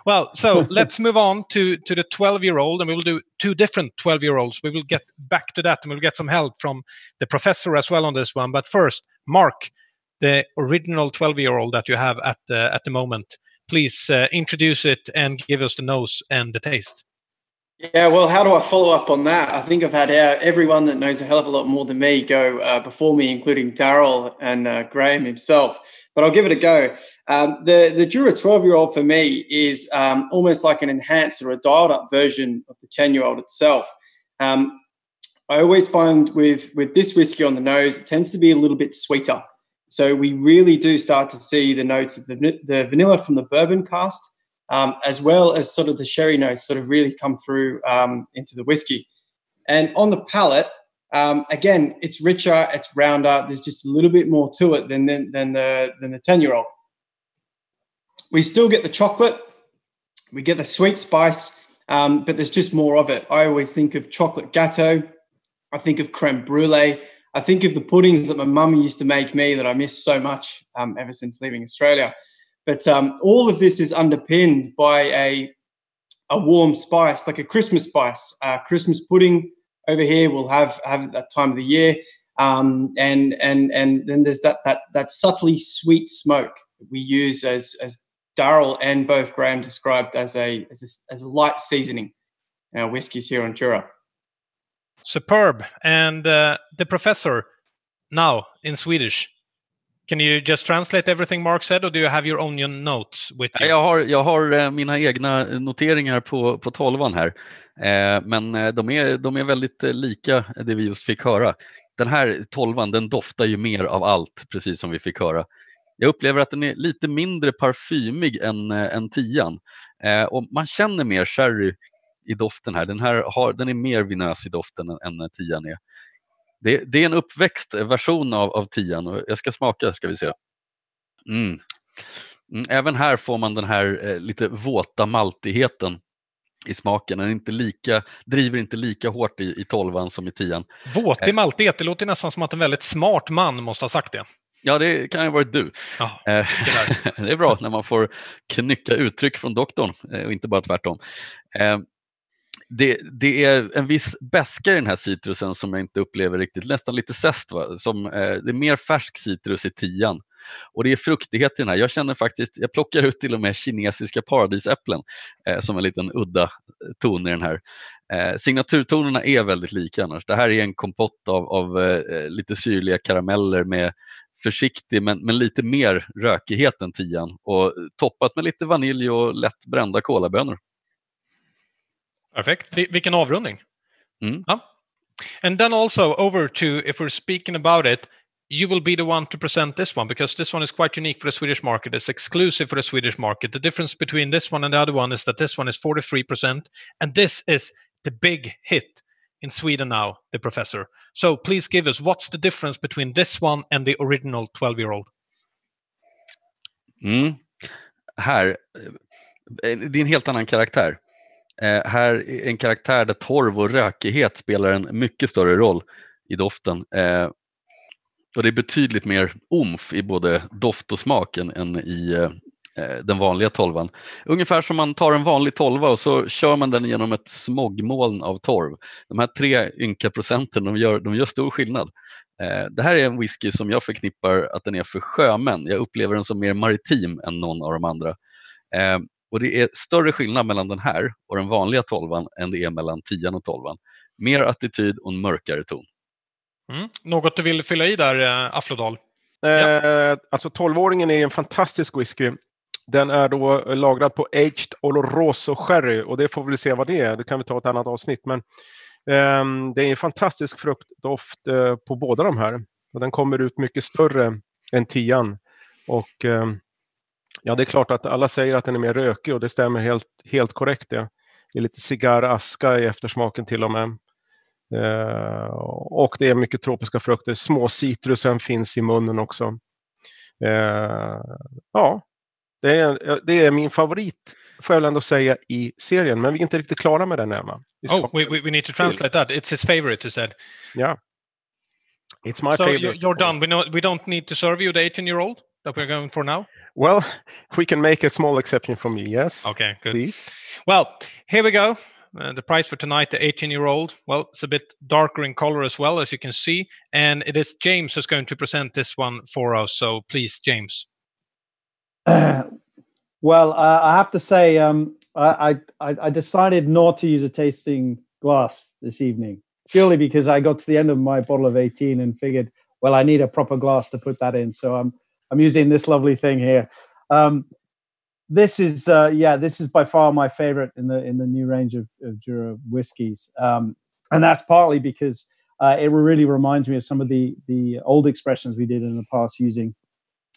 Well, 0.07 0.31
so 0.35 0.67
let's 0.71 0.99
move 0.99 1.17
on 1.17 1.45
to 1.51 1.77
to 1.77 1.95
the 1.95 2.05
twelve 2.05 2.43
year 2.43 2.59
old, 2.59 2.81
and 2.81 2.89
we 2.89 2.95
will 2.95 3.03
do 3.03 3.21
two 3.39 3.55
different 3.55 3.97
twelve 3.97 4.23
year 4.23 4.39
olds. 4.39 4.61
We 4.63 4.71
will 4.71 4.85
get 4.85 5.03
back 5.19 5.49
to 5.55 5.63
that, 5.63 5.81
and 5.83 5.91
we'll 5.91 6.01
get 6.01 6.17
some 6.17 6.29
help 6.29 6.61
from 6.61 6.83
the 7.19 7.27
professor 7.27 7.77
as 7.77 7.91
well 7.91 8.07
on 8.07 8.15
this 8.15 8.35
one. 8.35 8.53
But 8.53 8.69
first, 8.69 9.07
Mark, 9.27 9.71
the 10.21 10.47
original 10.57 11.11
twelve 11.11 11.39
year 11.39 11.59
old 11.59 11.75
that 11.75 11.89
you 11.89 11.97
have 11.97 12.19
at 12.25 12.39
the 12.49 12.73
at 12.73 12.85
the 12.85 12.91
moment, 12.91 13.37
please 13.69 14.09
uh, 14.09 14.29
introduce 14.33 14.85
it 14.85 15.11
and 15.15 15.45
give 15.47 15.63
us 15.63 15.75
the 15.75 15.83
nose 15.83 16.23
and 16.31 16.55
the 16.55 16.61
taste. 16.61 17.05
Yeah, 17.83 18.09
well, 18.09 18.29
how 18.29 18.45
do 18.45 18.53
I 18.53 18.61
follow 18.61 18.91
up 18.91 19.09
on 19.09 19.25
that? 19.25 19.55
I 19.55 19.63
think 19.63 19.83
I've 19.83 19.93
had 19.93 20.11
uh, 20.11 20.39
everyone 20.43 20.85
that 20.85 20.99
knows 20.99 21.23
a 21.23 21.25
hell 21.25 21.39
of 21.39 21.47
a 21.47 21.49
lot 21.49 21.67
more 21.67 21.87
than 21.87 21.99
me 21.99 22.21
go 22.21 22.59
uh, 22.59 22.81
before 22.81 23.17
me, 23.17 23.31
including 23.31 23.73
Daryl 23.73 24.35
and 24.39 24.69
uh, 24.69 24.83
Graham 24.83 25.25
himself. 25.25 25.79
But 26.15 26.25
I'll 26.25 26.31
give 26.31 26.45
it 26.45 26.53
a 26.53 26.57
go. 26.57 26.95
Um, 27.27 27.63
the 27.65 27.91
the 27.97 28.05
Jura 28.05 28.35
12 28.35 28.65
year 28.65 28.75
old 28.75 28.93
for 28.93 29.03
me 29.03 29.47
is 29.49 29.89
um, 29.95 30.29
almost 30.31 30.63
like 30.63 30.83
an 30.83 30.91
enhanced 30.91 31.41
or 31.41 31.53
a 31.53 31.57
dialed 31.57 31.91
up 31.91 32.09
version 32.13 32.63
of 32.69 32.77
the 32.83 32.89
10 32.93 33.15
year 33.15 33.25
old 33.25 33.39
itself. 33.39 33.87
Um, 34.41 34.79
I 35.49 35.63
always 35.63 35.89
find 35.89 36.29
with 36.35 36.75
with 36.75 36.93
this 36.93 37.17
whiskey 37.17 37.45
on 37.45 37.55
the 37.55 37.63
nose, 37.63 37.97
it 37.97 38.07
tends 38.07 38.31
to 38.33 38.39
be 38.39 38.51
a 38.51 38.57
little 38.57 38.77
bit 38.77 38.95
sweeter. 38.95 39.43
So 39.89 40.15
we 40.15 40.35
really 40.35 40.77
do 40.77 40.99
start 40.99 41.31
to 41.31 41.39
see 41.39 41.73
the 41.73 41.85
notes 41.85 42.19
of 42.19 42.27
the, 42.27 42.61
the 42.63 42.85
vanilla 42.85 43.17
from 43.17 43.37
the 43.37 43.43
bourbon 43.43 43.87
cast 43.87 44.30
um, 44.71 44.95
as 45.05 45.21
well 45.21 45.55
as 45.55 45.75
sort 45.75 45.89
of 45.89 45.99
the 45.99 46.05
sherry 46.05 46.37
notes 46.37 46.67
sort 46.67 46.79
of 46.79 46.89
really 46.89 47.13
come 47.13 47.37
through 47.37 47.81
um, 47.87 48.27
into 48.35 48.55
the 48.55 48.65
whiskey. 48.65 49.07
And 49.69 49.93
on 49.95 50.11
the 50.11 50.25
palate, 50.25 50.69
um, 51.13 51.45
again, 51.51 51.97
it's 52.03 52.21
richer, 52.21 52.69
it's 52.73 52.89
rounder. 52.97 53.45
There's 53.47 53.61
just 53.61 53.85
a 53.85 53.91
little 53.91 54.11
bit 54.11 54.29
more 54.29 54.51
to 54.59 54.75
it 54.75 54.89
than 54.89 55.07
than, 55.07 55.33
than 55.33 55.53
the 55.53 55.93
than 56.01 56.13
the 56.13 56.19
ten 56.21 56.41
year 56.41 56.55
old. 56.55 56.67
We 58.33 58.43
still 58.43 58.69
get 58.69 58.85
the 58.85 58.89
chocolate, 58.89 59.37
we 60.33 60.43
get 60.43 60.57
the 60.57 60.65
sweet 60.65 60.99
spice, 60.99 61.61
um, 61.89 62.25
but 62.25 62.37
there's 62.37 62.51
just 62.51 62.73
more 62.73 62.97
of 62.97 63.11
it. 63.11 63.27
I 63.29 63.47
always 63.47 63.73
think 63.73 63.97
of 63.97 64.09
chocolate 64.09 64.53
gatto. 64.53 65.03
I 65.73 65.79
think 65.79 65.99
of 65.99 66.13
creme 66.13 66.45
brulee. 66.45 67.01
I 67.35 67.41
think 67.41 67.63
of 67.65 67.75
the 67.75 67.81
puddings 67.81 68.29
that 68.29 68.37
my 68.37 68.45
mum 68.45 68.75
used 68.75 68.99
to 68.99 69.05
make 69.05 69.35
me 69.35 69.55
that 69.55 69.67
I 69.67 69.75
miss 69.75 70.05
so 70.05 70.19
much 70.19 70.65
um, 70.77 70.97
ever 70.99 71.13
since 71.13 71.41
leaving 71.41 71.63
Australia. 71.63 72.15
But 72.67 72.87
um, 72.87 73.19
all 73.23 73.49
of 73.49 73.59
this 73.59 73.81
is 73.81 73.93
underpinned 73.93 74.75
by 74.77 75.03
a 75.03 75.53
a 76.33 76.39
warm 76.39 76.77
spice, 76.77 77.27
like 77.27 77.39
a 77.39 77.45
Christmas 77.45 77.85
spice. 77.85 78.37
Uh, 78.43 78.59
Christmas 78.59 79.05
pudding 79.05 79.51
over 79.89 80.03
here 80.03 80.31
we'll 80.31 80.49
have 80.49 80.81
have 80.85 81.05
at 81.05 81.13
that 81.13 81.33
time 81.35 81.51
of 81.51 81.57
the 81.57 81.65
year, 81.65 81.97
um, 82.39 82.93
and 82.97 83.35
and 83.41 83.73
and 83.73 84.07
then 84.07 84.23
there's 84.23 84.41
that 84.41 84.59
that 84.65 84.83
that 84.93 85.11
subtly 85.11 85.59
sweet 85.59 86.09
smoke 86.09 86.57
we 86.91 87.01
use 87.01 87.45
as 87.45 87.77
as 87.83 87.99
Daryl 88.39 88.79
and 88.81 89.07
both 89.07 89.35
Graham 89.35 89.61
described 89.61 90.15
as 90.15 90.37
a 90.37 90.67
as 90.71 91.07
a, 91.11 91.15
as 91.15 91.23
a 91.23 91.29
light 91.29 91.59
seasoning. 91.59 92.13
Our 92.77 92.89
whiskies 92.89 93.29
here 93.29 93.43
on 93.43 93.55
Jura. 93.55 93.89
Superb. 95.03 95.65
And 95.83 96.27
uh, 96.27 96.59
the 96.77 96.87
professor, 96.87 97.47
now 98.11 98.47
in 98.63 98.77
Swedish. 98.77 99.29
Can 100.11 100.21
you 100.21 100.43
just 100.45 100.67
translate 100.67 101.09
everything 101.09 101.43
Mark 101.43 101.63
said, 101.63 101.85
or 101.85 101.91
do 101.91 101.99
you 101.99 102.09
have 102.09 102.27
your 102.27 102.41
own 102.41 102.85
notes 102.85 103.33
with 103.33 103.61
you? 103.61 103.69
Jag 103.69 103.83
har, 103.83 103.99
jag 103.99 104.23
har 104.23 104.53
eh, 104.53 104.71
mina 104.71 104.99
egna 104.99 105.45
noteringar 105.45 106.21
på, 106.21 106.59
på 106.59 106.71
tolvan 106.71 107.15
här, 107.15 107.27
eh, 107.81 108.23
men 108.25 108.55
eh, 108.55 108.69
de 108.69 108.91
är, 108.91 109.19
de 109.19 109.37
är 109.37 109.45
väldigt 109.45 109.83
lika 109.83 110.45
det 110.57 110.75
vi 110.75 110.87
just 110.87 111.03
fick 111.03 111.25
höra. 111.25 111.55
Den 111.99 112.09
här 112.09 112.45
tolvan 112.51 112.91
den 112.91 113.09
doftar 113.09 113.45
ju 113.45 113.57
mer 113.57 113.85
av 113.85 114.05
allt, 114.05 114.45
precis 114.53 114.81
som 114.81 114.91
vi 114.91 114.99
fick 114.99 115.21
höra. 115.21 115.45
Jag 115.97 116.09
upplever 116.09 116.41
att 116.41 116.51
den 116.51 116.63
är 116.63 116.75
lite 116.75 117.09
mindre 117.09 117.53
parfymig 117.53 118.37
än, 118.37 118.71
eh, 118.71 118.97
än 118.97 119.11
tian. 119.11 119.59
Eh, 120.05 120.25
och 120.25 120.45
man 120.53 120.67
känner 120.67 121.05
mer 121.05 121.25
sherry 121.25 121.75
i 122.27 122.35
doften 122.35 122.75
här. 122.75 122.87
Den 122.87 123.01
här 123.01 123.25
har, 123.27 123.53
den 123.53 123.69
är 123.69 123.75
mer 123.75 124.03
vinös 124.03 124.47
i 124.47 124.49
doften 124.49 124.91
än, 124.91 125.21
än 125.21 125.31
tian 125.33 125.67
är. 125.67 125.77
Det, 126.61 126.83
det, 126.87 127.03
är 127.03 127.07
en 127.07 127.15
uppväxt 127.15 127.75
version 127.75 128.33
av, 128.33 128.51
av 128.51 128.65
tian 128.65 129.07
och 129.07 129.23
jag 129.27 129.39
ska 129.39 129.53
smaka 129.53 129.93
ska 129.93 130.09
vi 130.09 130.17
se. 130.17 130.33
Mm. 131.29 131.59
Mm, 132.53 132.67
även 132.69 132.95
här 132.95 133.17
får 133.17 133.39
man 133.39 133.55
den 133.55 133.65
här 133.65 134.01
eh, 134.05 134.19
lite 134.19 134.49
våta 134.49 135.07
maltigheten 135.07 135.99
i 136.67 136.75
smaken. 136.75 137.19
Den 137.19 137.27
är 137.27 137.33
inte 137.33 137.53
lika, 137.53 138.03
driver 138.25 138.59
inte 138.59 138.77
lika 138.77 139.09
hårt 139.09 139.41
i, 139.41 139.61
i 139.61 139.65
tolvan 139.65 140.11
som 140.11 140.29
i 140.29 140.31
tian. 140.31 140.65
Våtig 140.95 141.35
maltighet, 141.35 141.79
det 141.79 141.85
låter 141.85 142.07
nästan 142.07 142.31
som 142.31 142.43
att 142.43 142.53
en 142.53 142.59
väldigt 142.59 142.83
smart 142.83 143.31
man 143.31 143.63
måste 143.63 143.85
ha 143.85 143.89
sagt 143.89 144.13
det. 144.13 144.25
Ja, 144.63 144.79
det 144.79 145.09
kan 145.09 145.21
ju 145.21 145.27
ha 145.29 145.35
varit 145.35 145.53
du. 145.53 145.73
Ja, 145.99 146.23
Eh, 146.27 146.47
det 147.25 147.33
är 147.33 147.37
bra 147.37 147.57
när 147.61 147.71
man 147.71 147.85
får 147.85 148.09
knycka 148.53 148.95
uttryck 148.95 149.37
från 149.37 149.55
doktorn 149.55 149.93
eh, 150.13 150.25
och 150.27 150.33
inte 150.33 150.49
bara 150.49 150.61
tvärtom. 150.61 150.99
Det, 152.73 152.99
det, 153.13 153.45
är 153.45 153.77
en 153.77 153.87
viss 153.87 154.17
beska 154.21 154.73
i 154.73 154.75
den 154.75 154.87
här 154.87 154.97
citrusen 154.97 155.55
som 155.55 155.73
jag 155.73 155.81
inte 155.81 156.01
upplever 156.01 156.39
riktigt, 156.39 156.69
nästan 156.69 156.95
lite 156.95 157.15
zest. 157.15 157.53
Va? 157.53 157.79
Som, 157.79 158.07
eh, 158.07 158.13
det 158.13 158.51
är 158.51 158.53
mer 158.53 158.77
färsk 158.77 159.19
citrus 159.19 159.67
i 159.67 159.71
tian. 159.71 160.21
Och 160.73 160.85
det 160.85 160.93
är 160.93 160.97
fruktighet 160.97 161.53
i 161.53 161.63
den 161.63 161.69
här. 161.69 161.77
Jag 161.77 161.91
känner 161.91 162.15
faktiskt, 162.15 162.59
jag 162.59 162.73
plockar 162.73 163.03
ut 163.03 163.21
till 163.21 163.35
och 163.35 163.41
med 163.41 163.57
kinesiska 163.57 164.23
paradisäpplen 164.23 165.03
eh, 165.49 165.61
som 165.61 165.77
en 165.77 165.83
liten 165.83 166.11
udda 166.15 166.43
eh, 166.43 166.49
ton 166.99 167.27
i 167.27 167.31
den 167.31 167.43
här. 167.43 167.61
Eh, 168.13 168.37
signaturtonerna 168.37 169.25
är 169.25 169.43
väldigt 169.43 169.73
lika 169.73 170.05
annars. 170.05 170.25
Det 170.25 170.37
här 170.37 170.51
är 170.51 170.63
en 170.63 170.75
kompott 170.75 171.29
av, 171.29 171.49
av 171.49 171.81
eh, 171.81 172.29
lite 172.29 172.57
syrliga 172.57 172.99
karameller 172.99 173.65
med 173.65 173.93
försiktig 174.43 175.03
men, 175.03 175.19
men 175.19 175.39
lite 175.39 175.63
mer 175.63 176.07
rökighet 176.23 176.83
än 176.83 176.93
tian 176.93 177.37
och 177.43 177.75
toppat 177.97 178.37
med 178.37 178.45
lite 178.45 178.67
vanilj 178.67 179.11
och 179.11 179.35
lätt 179.35 179.67
brända 179.67 180.01
kolabönor. 180.01 180.59
Perfekt. 182.35 182.75
Vilken 182.75 183.15
avrundning. 183.15 183.61
Mm. 184.23 184.45
Ja. 184.47 184.61
And 185.43 185.59
then 185.59 185.73
also 185.73 186.15
over 186.15 186.49
to, 186.49 186.83
if 186.87 187.01
we're 187.01 187.11
speaking 187.11 187.57
about 187.57 187.87
it, 187.87 188.09
you 188.51 188.69
will 188.69 188.81
be 188.81 188.97
the 188.97 189.05
one 189.05 189.27
to 189.27 189.39
present 189.39 189.77
this 189.77 189.95
one 189.97 190.09
because 190.09 190.35
this 190.35 190.53
one 190.53 190.63
is 190.63 190.73
quite 190.73 190.97
unique 190.97 191.21
for 191.21 191.29
the 191.29 191.33
Swedish 191.33 191.63
market. 191.63 191.95
It's 191.95 192.09
exclusive 192.09 192.69
for 192.69 192.77
the 192.77 192.83
Swedish 192.83 193.19
market. 193.19 193.53
The 193.53 193.61
difference 193.61 193.95
between 193.95 194.31
this 194.31 194.51
one 194.51 194.65
and 194.65 194.75
the 194.75 194.79
other 194.79 194.93
one 194.93 195.13
is 195.13 195.25
that 195.25 195.37
this 195.37 195.57
one 195.57 195.69
is 195.69 195.79
43%, 195.79 196.67
and 197.01 197.15
this 197.15 197.45
is 197.47 197.73
the 198.03 198.11
big 198.11 198.53
hit 198.63 199.03
in 199.43 199.51
Sweden 199.51 199.89
now, 199.89 200.17
the 200.33 200.39
professor. 200.39 200.89
So 201.15 201.37
please 201.37 201.69
give 201.69 201.87
us 201.87 202.01
what's 202.01 202.29
the 202.29 202.39
difference 202.39 202.77
between 202.77 203.13
this 203.13 203.41
one 203.41 203.63
and 203.71 203.87
the 203.87 203.97
original 204.01 204.49
12 204.55 204.79
year 204.79 204.93
old? 204.93 205.07
Mm. 207.05 207.39
Här, 208.17 208.57
eh, 209.63 209.79
det 209.79 209.99
är 209.99 210.01
en 210.01 210.07
helt 210.07 210.29
annan 210.29 210.47
karaktär. 210.47 210.99
Eh, 211.63 211.83
här 211.85 212.15
är 212.31 212.47
en 212.47 212.57
karaktär 212.57 213.05
där 213.05 213.15
torv 213.15 213.61
och 213.61 213.71
rökighet 213.71 214.37
spelar 214.37 214.73
en 214.73 214.89
mycket 214.93 215.31
större 215.31 215.57
roll 215.57 215.83
i 216.29 216.37
doften. 216.37 216.85
Eh, 216.95 217.31
och 218.37 218.43
det 218.43 218.49
är 218.49 218.53
betydligt 218.53 219.05
mer 219.05 219.33
omf 219.51 219.93
i 219.93 220.03
både 220.03 220.43
doft 220.51 220.93
och 220.93 220.99
smak 220.99 221.37
än, 221.37 221.51
än 221.51 221.77
i 221.77 222.13
eh, 222.13 222.85
eh, 222.85 222.99
den 223.05 223.19
vanliga 223.19 223.51
tolvan. 223.51 223.89
Ungefär 224.25 224.61
som 224.61 224.77
man 224.77 224.95
tar 224.95 225.13
en 225.13 225.25
vanlig 225.25 225.55
tolva 225.55 225.89
och 225.89 225.99
så 225.99 226.29
kör 226.29 226.57
man 226.57 226.71
den 226.71 226.85
genom 226.85 227.13
ett 227.13 227.29
smogmoln 227.29 228.23
av 228.23 228.39
torv. 228.39 228.77
De 229.09 229.19
här 229.19 229.27
tre 229.27 229.71
ynka 229.79 230.11
procenten 230.11 230.65
de 230.65 230.77
gör, 230.77 231.01
de 231.01 231.15
gör 231.15 231.25
stor 231.25 231.51
skillnad. 231.51 231.91
Eh, 232.43 232.67
det 232.71 232.83
här 232.83 232.97
är 232.97 233.05
en 233.05 233.21
whisky 233.21 233.53
som 233.53 233.71
jag 233.71 233.83
förknippar 233.83 234.49
att 234.57 234.65
den 234.65 234.75
är 234.75 234.83
för 234.83 235.01
sjömän. 235.01 235.67
Jag 235.67 235.79
upplever 235.79 236.15
den 236.15 236.25
som 236.25 236.39
mer 236.39 236.55
maritim 236.55 237.21
än 237.27 237.41
någon 237.41 237.63
av 237.63 237.73
de 237.73 237.85
andra. 237.85 238.11
Eh, 238.75 238.99
och 239.31 239.41
Det 239.41 239.61
är 239.61 239.69
större 239.73 240.13
skillnad 240.13 240.47
mellan 240.47 240.69
den 240.69 240.79
här 240.79 241.13
och 241.29 241.37
den 241.37 241.49
vanliga 241.49 241.83
tolvan 241.83 242.27
än 242.41 242.51
det 242.51 242.65
är 242.65 242.71
mellan 242.71 243.03
tian 243.03 243.35
och 243.35 243.45
tolvan. 243.45 243.77
Mer 244.19 244.41
attityd 244.41 244.99
och 244.99 245.13
en 245.13 245.21
mörkare 245.21 245.65
ton. 245.65 245.85
Mm. 246.73 246.89
Något 247.05 247.37
du 247.37 247.43
vill 247.43 247.63
fylla 247.63 247.87
i 247.87 247.97
där, 247.97 248.21
eh, 248.21 248.57
Aflodal? 248.57 248.99
Eh, 249.47 249.51
ja. 249.51 250.17
Alltså 250.31 250.49
12-åringen 250.49 251.11
är 251.11 251.25
en 251.25 251.31
fantastisk 251.31 251.99
whisky. 251.99 252.33
Den 252.87 253.11
är 253.11 253.29
då 253.29 253.75
lagrad 253.75 254.15
på 254.15 254.27
Aged 254.33 254.75
Oloroso 254.83 255.55
Sherry 255.55 256.03
och 256.03 256.17
det 256.17 256.29
får 256.29 256.45
vi 256.45 256.57
se 256.57 256.73
vad 256.73 256.87
det 256.87 257.01
är. 257.01 257.17
Det 257.17 257.25
kan 257.25 257.39
vi 257.39 257.45
ta 257.45 257.59
ett 257.59 257.67
annat 257.67 257.87
avsnitt. 257.87 258.27
Men 258.27 258.39
eh, 259.11 259.73
det 259.75 259.83
är 259.83 259.91
en 259.91 259.97
fantastisk 259.97 260.59
fruktdoft 260.59 261.49
eh, 261.49 261.77
på 261.77 261.97
båda 261.97 262.23
de 262.23 262.39
här. 262.39 262.65
Och 262.93 263.01
den 263.01 263.11
kommer 263.11 263.41
ut 263.41 263.59
mycket 263.59 263.85
större 263.85 264.41
än 264.73 264.87
tian. 264.87 265.39
Och 265.89 266.25
eh, 266.25 266.47
ja, 267.43 267.55
det 267.55 267.63
är 267.63 267.65
klart 267.65 267.91
att 267.91 268.07
alla 268.07 268.29
säger 268.29 268.55
att 268.55 268.65
den 268.65 268.75
är 268.75 268.79
mer 268.79 268.95
rökig 268.95 269.35
och 269.35 269.41
det 269.41 269.49
stämmer 269.49 269.81
helt, 269.81 270.07
helt 270.25 270.53
korrekt. 270.53 270.91
Det. 270.91 271.09
det 271.53 271.59
är 271.59 271.63
lite 271.63 271.81
cigarraska 271.81 272.79
i 272.79 272.87
eftersmaken 272.87 273.47
till 273.47 273.65
och 273.65 273.71
med. 273.71 273.99
Eh, 274.75 275.51
och 275.91 276.17
det 276.19 276.29
är 276.29 276.35
mycket 276.35 276.63
tropiska 276.63 277.01
frukter. 277.01 277.35
Små 277.35 277.69
citrusen 277.69 278.41
finns 278.41 278.77
i 278.77 278.83
munnen 278.83 279.19
också. 279.19 279.59
Eh, 280.45 281.21
ja, 281.73 282.03
det 282.63 282.77
är, 282.77 283.21
det 283.27 283.47
är 283.47 283.51
min 283.51 283.71
favorit, 283.71 284.37
får 284.63 284.75
jag 284.75 284.81
väl 284.81 284.89
ändå 284.89 285.01
säga, 285.01 285.37
i 285.49 285.73
serien. 285.83 286.21
Men 286.21 286.33
vi 286.33 286.39
är 286.39 286.43
inte 286.43 286.59
riktigt 286.59 286.79
klara 286.79 287.07
med 287.07 287.19
den, 287.19 287.33
Emma. 287.33 287.63
Oh, 287.89 288.11
we, 288.13 288.41
we 288.41 288.51
need 288.51 288.65
to 288.65 288.73
translate 288.73 289.13
that. 289.13 289.31
It's 289.31 289.51
his 289.51 289.67
favorite, 289.67 290.07
you 290.07 290.11
said. 290.11 290.35
Yeah. 290.77 290.97
It's 292.25 292.43
my 292.43 292.57
so 292.57 292.65
favorite. 292.65 293.01
You're 293.01 293.15
done. 293.15 293.41
We, 293.41 293.47
know, 293.47 293.65
we 293.73 293.81
don't 293.81 294.07
need 294.07 294.27
to 294.29 294.35
serve 294.35 294.61
you 294.61 294.73
the 294.73 294.81
18-year-old 294.81 295.43
that 295.65 295.77
we're 295.77 295.87
going 295.87 296.11
for 296.11 296.25
now? 296.25 296.47
Well, 296.75 297.05
we 297.57 297.67
can 297.67 297.81
make 297.81 298.05
a 298.05 298.11
small 298.11 298.39
exception 298.39 298.77
for 298.77 298.91
me, 298.91 299.05
yes. 299.07 299.45
Okay, 299.47 299.77
good. 299.83 299.93
Please. 299.93 300.31
Well, 300.67 300.97
here 301.27 301.43
we 301.43 301.51
go. 301.51 301.77
Uh, 302.19 302.33
the 302.33 302.43
price 302.43 302.67
for 302.67 302.77
tonight, 302.77 303.11
the 303.11 303.25
18 303.25 303.51
year 303.51 303.67
old, 303.67 303.95
well, 304.07 304.31
it's 304.33 304.43
a 304.43 304.49
bit 304.49 304.75
darker 304.87 305.23
in 305.23 305.33
color 305.33 305.63
as 305.63 305.79
well, 305.79 306.01
as 306.01 306.11
you 306.11 306.19
can 306.19 306.33
see. 306.33 306.69
And 306.93 307.23
it 307.25 307.37
is 307.37 307.55
James 307.55 307.95
who's 307.95 308.07
going 308.07 308.27
to 308.27 308.37
present 308.37 308.75
this 308.75 308.97
one 308.97 309.21
for 309.27 309.55
us. 309.55 309.75
So 309.75 310.01
please, 310.09 310.41
James. 310.41 310.87
Uh, 312.07 312.45
well, 313.23 313.53
uh, 313.53 313.81
I 313.83 313.97
have 313.97 314.11
to 314.11 314.21
say, 314.21 314.59
um, 314.59 314.97
I, 315.15 315.61
I, 315.81 315.97
I 316.03 316.11
decided 316.11 316.69
not 316.69 316.99
to 316.99 317.07
use 317.07 317.23
a 317.23 317.29
tasting 317.29 317.99
glass 318.21 318.75
this 318.83 319.01
evening, 319.01 319.43
purely 319.71 319.97
because 319.97 320.29
I 320.29 320.41
got 320.41 320.59
to 320.59 320.67
the 320.67 320.77
end 320.77 320.91
of 320.91 320.99
my 320.99 321.21
bottle 321.21 321.47
of 321.47 321.57
18 321.57 322.01
and 322.01 322.19
figured, 322.19 322.51
well, 322.83 322.95
I 322.95 323.03
need 323.03 323.21
a 323.21 323.29
proper 323.29 323.57
glass 323.57 323.89
to 323.91 323.99
put 323.99 324.19
that 324.21 324.35
in. 324.35 324.53
So 324.53 324.75
I'm, 324.75 324.93
I'm 325.31 325.41
using 325.41 325.69
this 325.69 325.89
lovely 325.89 326.17
thing 326.17 326.39
here. 326.39 326.69
Um, 327.11 327.45
this 328.31 328.61
is 328.61 328.89
uh, 328.89 329.11
yeah, 329.13 329.37
this 329.37 329.61
is 329.61 329.67
by 329.67 329.85
far 329.85 330.13
my 330.13 330.29
favorite 330.29 330.71
in 330.77 330.87
the 330.87 331.05
in 331.05 331.19
the 331.19 331.27
new 331.27 331.47
range 331.47 331.75
of, 331.75 331.89
of 332.03 332.19
Jura 332.21 332.57
whiskies, 332.71 333.29
um, 333.39 333.75
and 334.13 334.23
that's 334.23 334.43
partly 334.43 334.79
because 334.79 335.27
uh, 335.59 335.77
it 335.79 335.89
really 335.89 336.25
reminds 336.25 336.69
me 336.69 336.77
of 336.77 336.85
some 336.85 337.01
of 337.01 337.09
the 337.09 337.35
the 337.49 337.81
old 337.81 338.07
expressions 338.07 338.57
we 338.57 338.67
did 338.67 338.83
in 338.83 338.97
the 338.97 339.05
past 339.11 339.41
using 339.41 339.75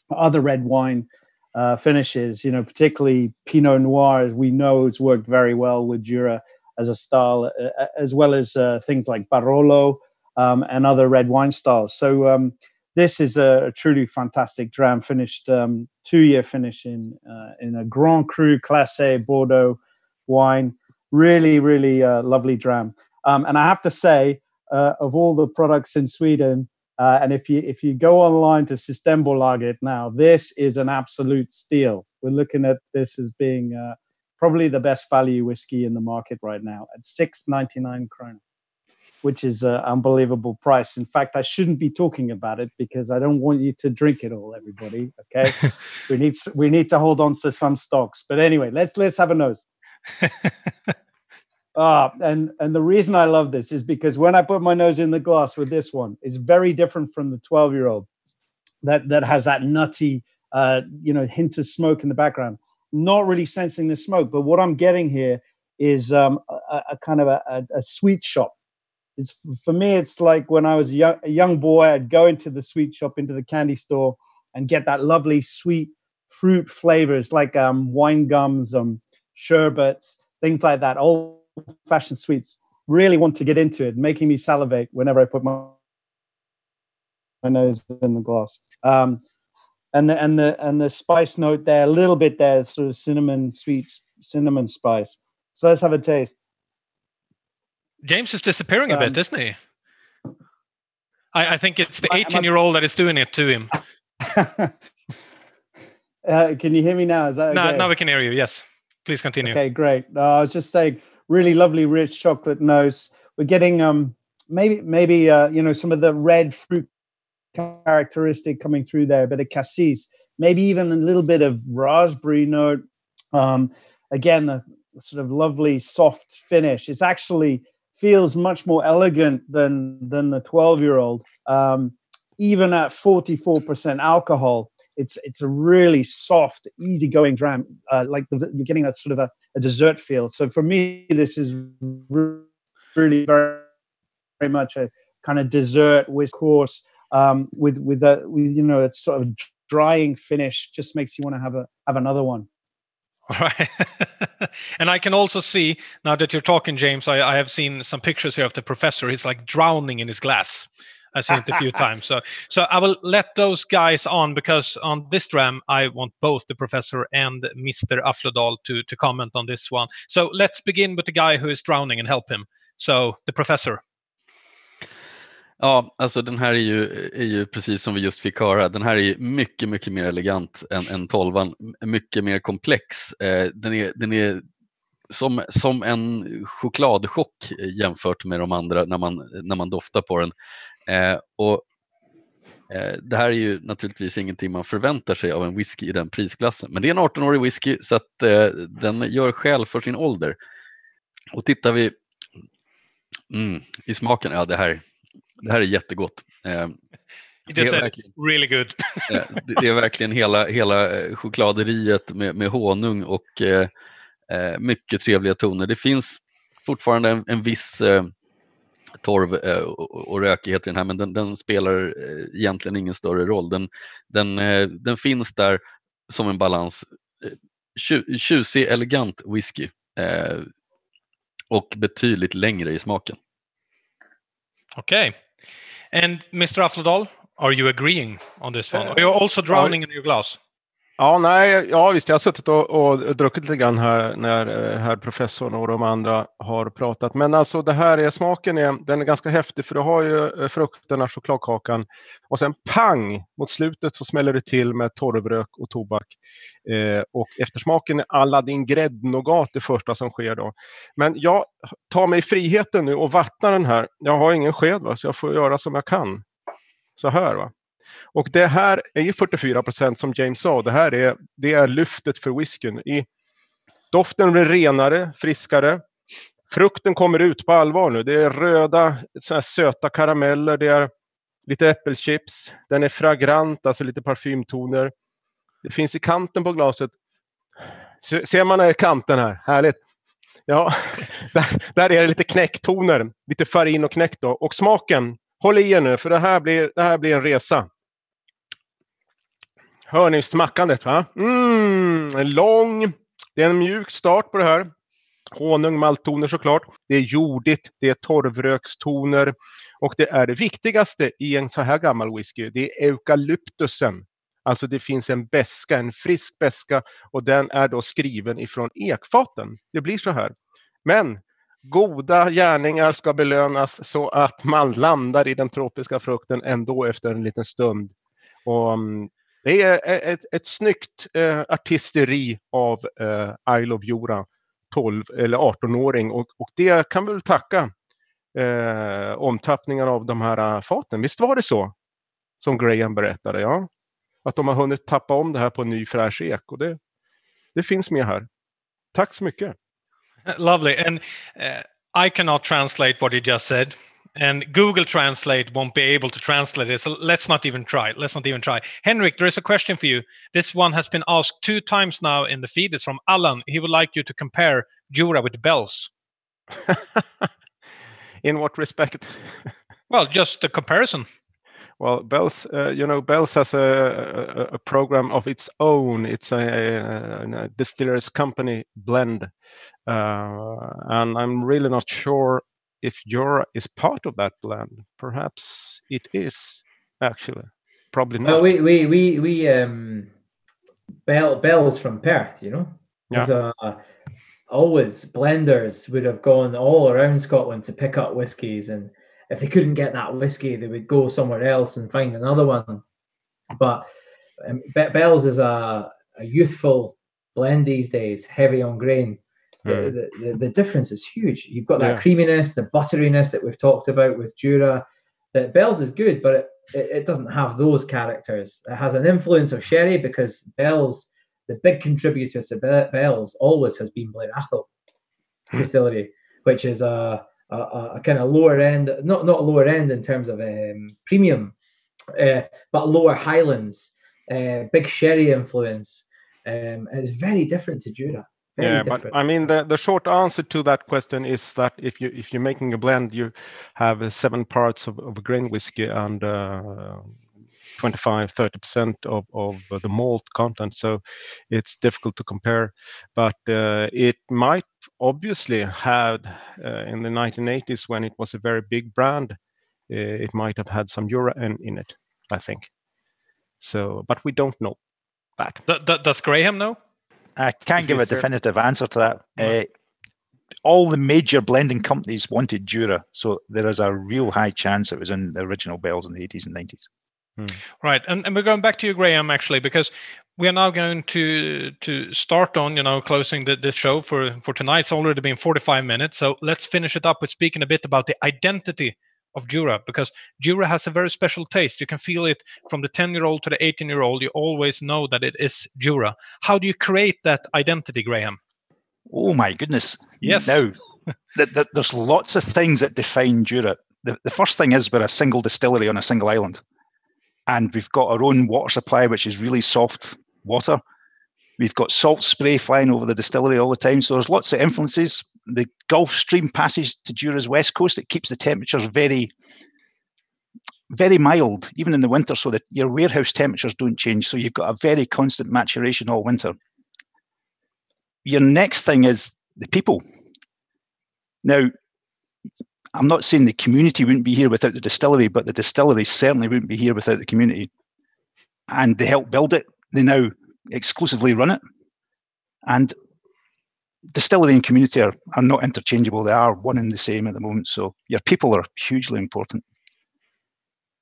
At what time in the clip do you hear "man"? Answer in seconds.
188.98-189.30, 189.56-189.70, 194.52-194.64, 288.44-288.74, 324.44-324.72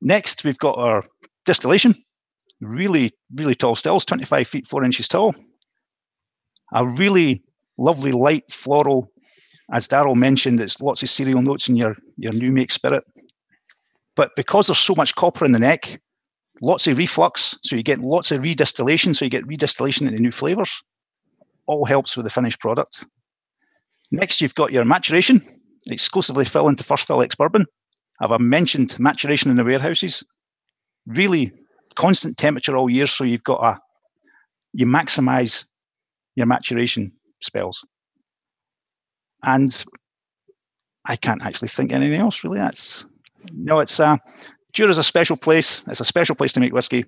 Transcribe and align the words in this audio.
Next, 0.02 0.43
we've 0.43 0.58
got 0.58 0.78
our 0.78 1.04
distillation. 1.45 1.95
Really, 2.60 3.12
really 3.36 3.56
tall 3.56 3.76
stills, 3.76 4.06
25 4.06 4.47
feet, 4.47 4.68
4 4.68 4.84
inches 4.84 5.08
tall. 5.08 5.34
A 6.74 6.88
really 6.88 7.43
lovely 7.78 8.12
light 8.12 8.52
floral. 8.52 9.12
As 9.74 9.88
Daryl 9.88 10.16
mentioned, 10.16 10.60
it's 10.60 10.82
lots 10.82 11.02
of 11.02 11.10
cereal 11.10 11.41
notes 11.41 11.68
in 11.70 11.76
your, 11.76 11.95
your 12.18 12.34
new 12.34 12.52
make 12.52 12.72
spirit. 12.72 13.04
But 14.16 14.32
because 14.36 14.68
there's 14.68 14.78
so 14.78 14.95
much 14.95 15.16
copper 15.16 15.45
in 15.45 15.54
the 15.54 15.60
neck, 15.60 15.99
lots 16.62 16.88
of 16.88 16.97
reflux, 16.97 17.58
so 17.64 17.76
you 17.76 17.84
get 17.84 17.99
lots 17.99 18.32
of 18.32 18.41
redistillation, 18.41 19.16
so 19.16 19.26
you 19.26 19.32
get 19.32 19.47
redistillation 19.47 20.08
into 20.08 20.20
new 20.20 20.32
flavors. 20.32 20.84
All 21.72 21.86
helps 21.86 22.17
with 22.17 22.26
the 22.26 22.30
finished 22.30 22.59
product. 22.59 23.05
Next, 24.11 24.41
you've 24.41 24.55
got 24.55 24.74
your 24.74 24.84
maturation, 24.84 25.41
exclusively 25.88 26.43
fill 26.43 26.67
into 26.67 26.84
first 26.84 27.07
fill 27.07 27.22
ex 27.22 27.34
bourbon. 27.34 27.65
I've 28.19 28.38
mentioned 28.41 28.99
maturation 28.99 29.49
in 29.49 29.55
the 29.55 29.63
warehouses. 29.63 30.22
Really 31.05 31.53
constant 31.95 32.36
temperature 32.36 32.76
all 32.76 32.89
year, 32.89 33.07
so 33.07 33.24
you've 33.24 33.45
got 33.45 33.63
a 33.63 33.80
you 34.74 34.86
maximize 34.86 35.63
your 36.36 36.45
maturation 36.45 37.13
spells. 37.41 37.86
And 39.43 39.86
I 41.05 41.15
can't 41.15 41.41
actually 41.41 41.69
think 41.69 41.93
anything 41.93 42.19
else 42.19 42.43
really. 42.43 42.59
That's 42.59 43.05
no, 43.53 43.80
it's 43.80 43.97
uh 43.97 44.17
Jura 44.74 44.89
is 44.89 44.97
a 44.97 45.03
special 45.03 45.38
place. 45.38 45.84
It's 45.88 46.01
a 46.01 46.05
special 46.05 46.36
place 46.36 46.51
to 46.51 46.59
make 46.59 46.74
whiskey, 46.74 47.05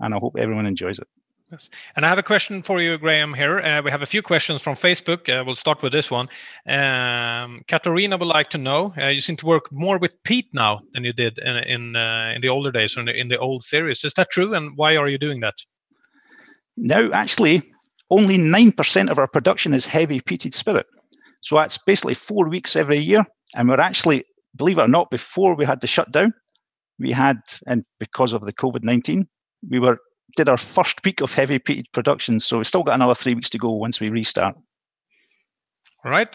and 0.00 0.14
I 0.14 0.18
hope 0.18 0.36
everyone 0.38 0.66
enjoys 0.66 0.98
it. 0.98 1.08
Yes. 1.52 1.68
And 1.96 2.06
I 2.06 2.08
have 2.08 2.16
a 2.16 2.22
question 2.22 2.62
for 2.62 2.80
you, 2.80 2.96
Graham. 2.96 3.34
Here 3.34 3.60
uh, 3.60 3.82
we 3.82 3.90
have 3.90 4.00
a 4.00 4.06
few 4.06 4.22
questions 4.22 4.62
from 4.62 4.74
Facebook. 4.74 5.28
Uh, 5.28 5.44
we'll 5.44 5.54
start 5.54 5.82
with 5.82 5.92
this 5.92 6.10
one. 6.10 6.30
Um, 6.66 7.62
Katarina 7.68 8.16
would 8.16 8.26
like 8.26 8.48
to 8.50 8.58
know: 8.58 8.94
uh, 8.96 9.08
You 9.08 9.20
seem 9.20 9.36
to 9.36 9.44
work 9.44 9.70
more 9.70 9.98
with 9.98 10.14
peat 10.24 10.46
now 10.54 10.80
than 10.94 11.04
you 11.04 11.12
did 11.12 11.38
in 11.38 11.56
in, 11.58 11.96
uh, 11.96 12.32
in 12.34 12.40
the 12.40 12.48
older 12.48 12.72
days, 12.72 12.96
or 12.96 13.00
in 13.00 13.06
the, 13.06 13.14
in 13.14 13.28
the 13.28 13.38
old 13.38 13.64
series. 13.64 14.02
Is 14.02 14.14
that 14.14 14.30
true? 14.30 14.54
And 14.54 14.72
why 14.76 14.96
are 14.96 15.08
you 15.08 15.18
doing 15.18 15.40
that? 15.40 15.56
No, 16.78 17.12
actually, 17.12 17.62
only 18.08 18.38
nine 18.38 18.72
percent 18.72 19.10
of 19.10 19.18
our 19.18 19.28
production 19.28 19.74
is 19.74 19.84
heavy 19.84 20.20
peated 20.20 20.54
spirit. 20.54 20.86
So 21.42 21.56
that's 21.56 21.76
basically 21.76 22.14
four 22.14 22.48
weeks 22.48 22.76
every 22.76 22.98
year, 22.98 23.26
and 23.58 23.68
we're 23.68 23.78
actually, 23.78 24.24
believe 24.56 24.78
it 24.78 24.86
or 24.86 24.88
not, 24.88 25.10
before 25.10 25.54
we 25.54 25.66
had 25.66 25.82
to 25.82 25.86
shut 25.86 26.12
down, 26.12 26.32
we 26.98 27.12
had, 27.12 27.36
and 27.66 27.84
because 28.00 28.32
of 28.32 28.40
the 28.46 28.54
COVID 28.54 28.84
19, 28.84 29.28
we 29.68 29.80
were 29.80 29.98
did 30.36 30.48
our 30.48 30.56
first 30.56 31.04
week 31.04 31.20
of 31.20 31.32
heavy 31.32 31.58
peated 31.58 31.90
production. 31.92 32.40
So 32.40 32.58
we've 32.58 32.66
still 32.66 32.82
got 32.82 32.94
another 32.94 33.14
three 33.14 33.34
weeks 33.34 33.50
to 33.50 33.58
go 33.58 33.70
once 33.70 34.00
we 34.00 34.10
restart. 34.10 34.56
All 36.04 36.10
right. 36.10 36.28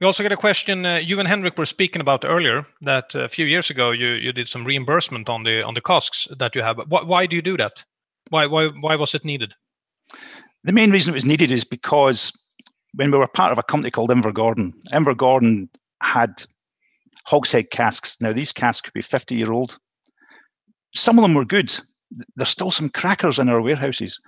We 0.00 0.06
also 0.06 0.22
get 0.22 0.32
a 0.32 0.36
question 0.36 0.84
uh, 0.84 0.96
you 0.96 1.20
and 1.20 1.28
Henrik 1.28 1.56
were 1.56 1.66
speaking 1.66 2.00
about 2.00 2.24
earlier 2.24 2.66
that 2.80 3.14
a 3.14 3.28
few 3.28 3.46
years 3.46 3.70
ago 3.70 3.92
you, 3.92 4.08
you 4.08 4.32
did 4.32 4.48
some 4.48 4.64
reimbursement 4.64 5.28
on 5.28 5.44
the 5.44 5.62
on 5.62 5.74
the 5.74 5.80
costs 5.80 6.26
that 6.38 6.56
you 6.56 6.62
have. 6.62 6.80
Why, 6.88 7.02
why 7.04 7.26
do 7.26 7.36
you 7.36 7.42
do 7.42 7.56
that? 7.56 7.84
Why, 8.30 8.46
why 8.46 8.68
why 8.80 8.96
was 8.96 9.14
it 9.14 9.24
needed? 9.24 9.54
The 10.64 10.72
main 10.72 10.90
reason 10.90 11.12
it 11.12 11.14
was 11.14 11.24
needed 11.24 11.52
is 11.52 11.62
because 11.62 12.32
when 12.94 13.12
we 13.12 13.18
were 13.18 13.28
part 13.28 13.52
of 13.52 13.58
a 13.58 13.62
company 13.62 13.90
called 13.90 14.10
Invergordon, 14.10 14.72
Invergordon 14.92 15.68
had 16.02 16.44
hogshead 17.26 17.70
casks. 17.70 18.20
Now 18.20 18.32
these 18.32 18.52
casks 18.52 18.80
could 18.80 18.92
be 18.92 19.02
50 19.02 19.36
year 19.36 19.52
old, 19.52 19.78
some 20.94 21.18
of 21.18 21.22
them 21.22 21.34
were 21.34 21.44
good. 21.44 21.74
There's 22.36 22.48
still 22.48 22.70
some 22.70 22.90
crackers 22.90 23.38
in 23.38 23.48
our 23.48 23.60
warehouses, 23.60 24.20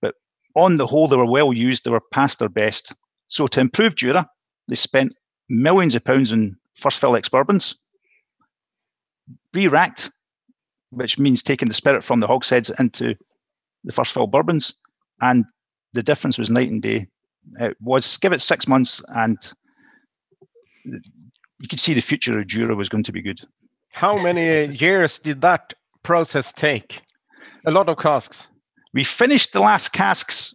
but 0.00 0.14
on 0.56 0.76
the 0.76 0.86
whole, 0.86 1.08
they 1.08 1.16
were 1.16 1.30
well 1.30 1.52
used. 1.52 1.84
They 1.84 1.90
were 1.90 2.02
past 2.12 2.38
their 2.38 2.48
best. 2.48 2.94
So 3.26 3.46
to 3.48 3.60
improve 3.60 3.94
Jura, 3.94 4.28
they 4.68 4.74
spent 4.74 5.14
millions 5.48 5.94
of 5.94 6.04
pounds 6.04 6.32
on 6.32 6.56
first 6.76 6.98
fill 6.98 7.16
ex 7.16 7.28
bourbons, 7.28 7.76
re-racked, 9.54 10.10
which 10.90 11.18
means 11.18 11.42
taking 11.42 11.68
the 11.68 11.74
spirit 11.74 12.02
from 12.02 12.20
the 12.20 12.26
hogsheads 12.26 12.70
into 12.78 13.14
the 13.84 13.92
first 13.92 14.12
fill 14.12 14.26
bourbons, 14.26 14.74
and 15.20 15.44
the 15.92 16.02
difference 16.02 16.38
was 16.38 16.50
night 16.50 16.70
and 16.70 16.82
day. 16.82 17.06
It 17.60 17.76
was 17.80 18.16
give 18.18 18.32
it 18.32 18.42
six 18.42 18.66
months, 18.68 19.02
and 19.08 19.36
you 20.84 21.68
could 21.68 21.80
see 21.80 21.94
the 21.94 22.00
future 22.00 22.38
of 22.38 22.46
Jura 22.46 22.74
was 22.74 22.88
going 22.88 23.04
to 23.04 23.12
be 23.12 23.22
good. 23.22 23.40
How 23.90 24.16
many 24.16 24.66
years 24.74 25.18
did 25.18 25.40
that 25.42 25.74
process 26.02 26.52
take? 26.52 27.00
A 27.68 27.70
lot 27.70 27.90
of 27.90 27.98
casks. 27.98 28.46
We 28.94 29.04
finished 29.04 29.52
the 29.52 29.60
last 29.60 29.92
casks. 29.92 30.54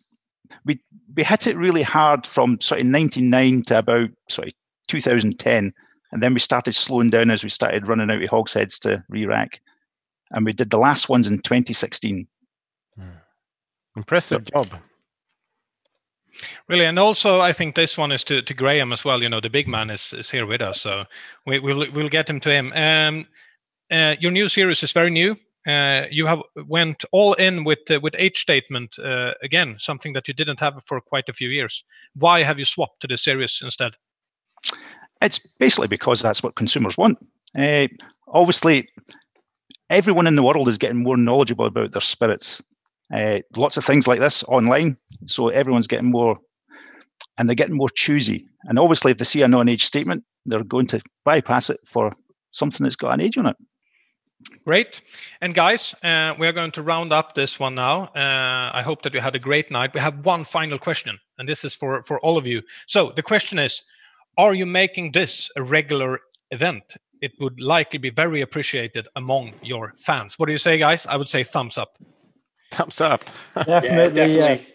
We 0.66 0.82
we 1.16 1.24
hit 1.24 1.45
it 1.45 1.55
really 1.55 1.84
hard 1.84 2.26
from 2.26 2.59
sort 2.59 2.82
of 2.82 2.88
99 2.88 3.61
to 3.66 3.78
about 3.78 4.09
sort 4.30 4.47
of 4.47 4.53
2010. 4.88 5.72
And 6.11 6.24
then 6.24 6.34
we 6.34 6.39
started 6.39 6.74
slowing 6.74 7.11
down 7.11 7.30
as 7.30 7.43
we 7.43 7.51
started 7.51 7.88
running 7.88 8.09
out 8.09 8.24
of 8.24 8.30
hogsheads 8.30 8.80
to 8.80 9.03
re-rack. 9.09 9.61
And 10.32 10.43
we 10.43 10.53
did 10.53 10.72
the 10.72 10.80
last 10.80 11.07
ones 11.07 11.28
in 11.28 11.38
2016. 11.38 12.28
Hmm. 12.97 13.03
Impressive 13.95 14.43
so, 14.51 14.64
job. 14.64 14.82
Really, 16.68 16.86
and 16.86 16.97
also 16.97 17.41
I 17.41 17.53
think 17.53 17.76
this 17.76 17.95
one 17.95 18.11
is 18.11 18.24
to, 18.24 18.41
to 18.41 18.53
Graham 18.55 18.91
as 18.91 19.05
well. 19.05 19.22
You 19.22 19.30
know, 19.30 19.39
the 19.39 19.51
big 19.51 19.68
man 19.68 19.91
is, 19.91 20.14
is 20.14 20.32
here 20.32 20.47
with 20.47 20.61
us, 20.61 20.82
so 20.82 21.05
we, 21.45 21.59
will 21.59 21.86
we'll 21.93 22.09
get 22.09 22.28
him 22.28 22.39
to 22.39 22.51
him. 22.51 22.74
Um, 22.74 23.28
uh, 23.91 24.16
your 24.20 24.32
new 24.32 24.47
series 24.47 24.82
is 24.82 24.91
very 24.93 25.11
new. 25.11 25.38
Uh, 25.68 26.05
you 26.11 26.26
have 26.26 26.41
went 26.68 27.05
all 27.11 27.34
in 27.34 27.64
with 27.64 27.80
uh, 27.89 27.99
with 28.01 28.16
age 28.18 28.41
statement 28.41 28.99
uh, 28.99 29.32
again, 29.41 29.76
something 29.78 30.14
that 30.14 30.28
you 30.28 30.34
didn't 30.34 30.59
have 30.59 30.82
for 30.86 30.99
quite 30.99 31.30
a 31.30 31.34
few 31.34 31.49
years. 31.49 31.84
Why 32.16 32.43
have 32.43 32.59
you 32.59 32.66
swapped 32.66 32.99
to 33.01 33.07
the 33.07 33.18
series 33.18 33.61
instead? 33.64 33.93
It's 35.22 35.39
basically 35.59 35.88
because 35.88 36.22
that's 36.22 36.43
what 36.43 36.55
consumers 36.55 36.97
want. 36.97 37.18
Uh, 37.57 37.88
obviously, 38.28 38.89
everyone 39.89 40.28
in 40.28 40.36
the 40.36 40.43
world 40.43 40.68
is 40.68 40.78
getting 40.78 41.01
more 41.01 41.16
knowledgeable 41.16 41.68
about 41.68 41.93
their 41.93 42.01
spirits. 42.01 42.61
Uh, 43.14 43.39
lots 43.55 43.78
of 43.78 43.86
things 43.86 44.07
like 44.07 44.20
this 44.20 44.43
online, 44.45 44.97
so 45.26 45.47
everyone's 45.49 45.88
getting 45.88 46.11
more, 46.11 46.36
and 47.38 47.47
they're 47.47 47.55
getting 47.55 47.78
more 47.78 47.89
choosy. 47.89 48.45
And 48.64 48.80
obviously, 48.80 49.11
if 49.11 49.18
they 49.18 49.26
see 49.26 49.43
a 49.43 49.47
non-age 49.47 49.84
statement, 49.84 50.24
they're 50.45 50.64
going 50.64 50.88
to 50.88 51.01
bypass 51.24 51.70
it 51.70 51.80
for 51.86 52.11
something 52.51 52.84
that's 52.84 52.95
got 52.95 53.14
an 53.14 53.22
age 53.22 53.38
on 53.38 53.45
it. 53.45 53.55
Great. 54.66 55.02
And 55.41 55.54
guys, 55.54 55.94
uh, 56.04 56.34
we 56.39 56.48
are 56.48 56.54
going 56.54 56.72
to 56.72 56.84
round 56.84 57.12
up 57.12 57.36
this 57.36 57.60
one 57.60 57.76
now. 57.76 58.06
Uh, 58.16 58.72
I 58.74 58.82
hope 58.82 59.02
that 59.02 59.14
you 59.14 59.20
had 59.20 59.36
a 59.36 59.39
great 59.39 59.70
night. 59.70 59.94
We 59.94 60.00
have 60.00 60.26
one 60.26 60.46
final 60.46 60.78
question, 60.78 61.20
and 61.38 61.50
this 61.50 61.66
is 61.66 61.76
for, 61.76 62.02
for 62.04 62.18
all 62.20 62.38
of 62.38 62.48
you. 62.48 62.62
So 62.88 63.12
the 63.12 63.24
question 63.24 63.60
is 63.60 63.84
Are 64.38 64.54
you 64.54 64.66
making 64.66 65.12
this 65.12 65.52
a 65.58 65.64
regular 65.64 66.22
event? 66.52 66.96
It 67.22 67.34
would 67.39 67.60
likely 67.60 68.00
be 68.00 68.10
very 68.10 68.41
appreciated 68.41 69.08
among 69.16 69.54
your 69.62 69.94
fans. 69.98 70.39
What 70.39 70.48
do 70.48 70.54
you 70.54 70.58
say, 70.58 70.78
guys? 70.78 71.06
I 71.08 71.18
would 71.18 71.30
say 71.30 71.44
thumbs 71.44 71.78
up. 71.78 71.98
Thumbs 72.74 73.02
up. 73.02 73.24
Definitely, 73.56 73.90
yeah, 73.90 74.10
definitely. 74.10 74.36
yes. 74.36 74.74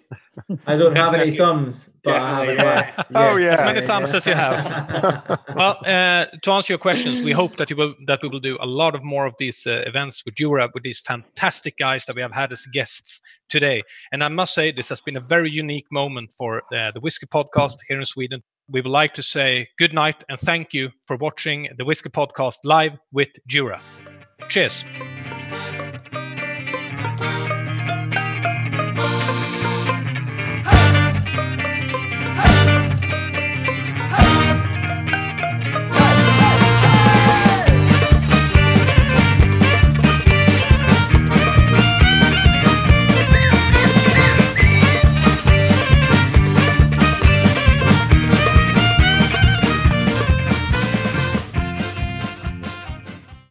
I 0.68 0.76
don't 0.76 0.94
have 0.94 1.14
any 1.14 1.36
thumbs, 1.36 1.90
but 2.04 2.12
definitely, 2.12 2.54
yeah. 2.54 3.02
Oh 3.14 3.36
yeah, 3.36 3.54
as 3.54 3.60
many 3.60 3.80
thumbs 3.84 4.14
as 4.14 4.24
you 4.24 4.34
have. 4.34 5.40
well, 5.56 5.78
uh, 5.84 6.26
to 6.42 6.52
answer 6.52 6.74
your 6.74 6.78
questions, 6.78 7.20
we 7.20 7.32
hope 7.32 7.56
that 7.56 7.70
you 7.70 7.76
will 7.76 7.94
that 8.06 8.22
we 8.22 8.28
will 8.28 8.38
do 8.38 8.56
a 8.60 8.66
lot 8.66 8.94
of 8.94 9.02
more 9.02 9.26
of 9.26 9.34
these 9.40 9.66
uh, 9.66 9.82
events 9.84 10.24
with 10.24 10.38
Europe 10.38 10.70
with 10.74 10.84
these 10.84 11.00
fantastic 11.00 11.76
guys 11.76 12.04
that 12.04 12.14
we 12.14 12.22
have 12.22 12.32
had 12.32 12.52
as 12.52 12.66
guests 12.66 13.20
today. 13.48 13.82
And 14.12 14.22
I 14.22 14.28
must 14.28 14.54
say, 14.54 14.70
this 14.70 14.90
has 14.90 15.00
been 15.00 15.16
a 15.16 15.20
very 15.20 15.50
unique 15.50 15.86
moment 15.90 16.30
for 16.38 16.62
uh, 16.72 16.92
the 16.92 17.00
Whiskey 17.00 17.26
Podcast 17.26 17.78
here 17.88 17.98
in 17.98 18.04
Sweden. 18.04 18.44
We 18.70 18.80
would 18.80 18.92
like 18.92 19.14
to 19.14 19.22
say 19.24 19.66
good 19.76 19.92
night 19.92 20.22
and 20.28 20.38
thank 20.38 20.72
you 20.72 20.90
for 21.08 21.16
watching 21.16 21.68
the 21.78 21.84
Whiskey 21.84 22.10
Podcast 22.10 22.58
live 22.62 22.92
with 23.10 23.30
Jura. 23.48 23.80
Cheers. 24.48 24.84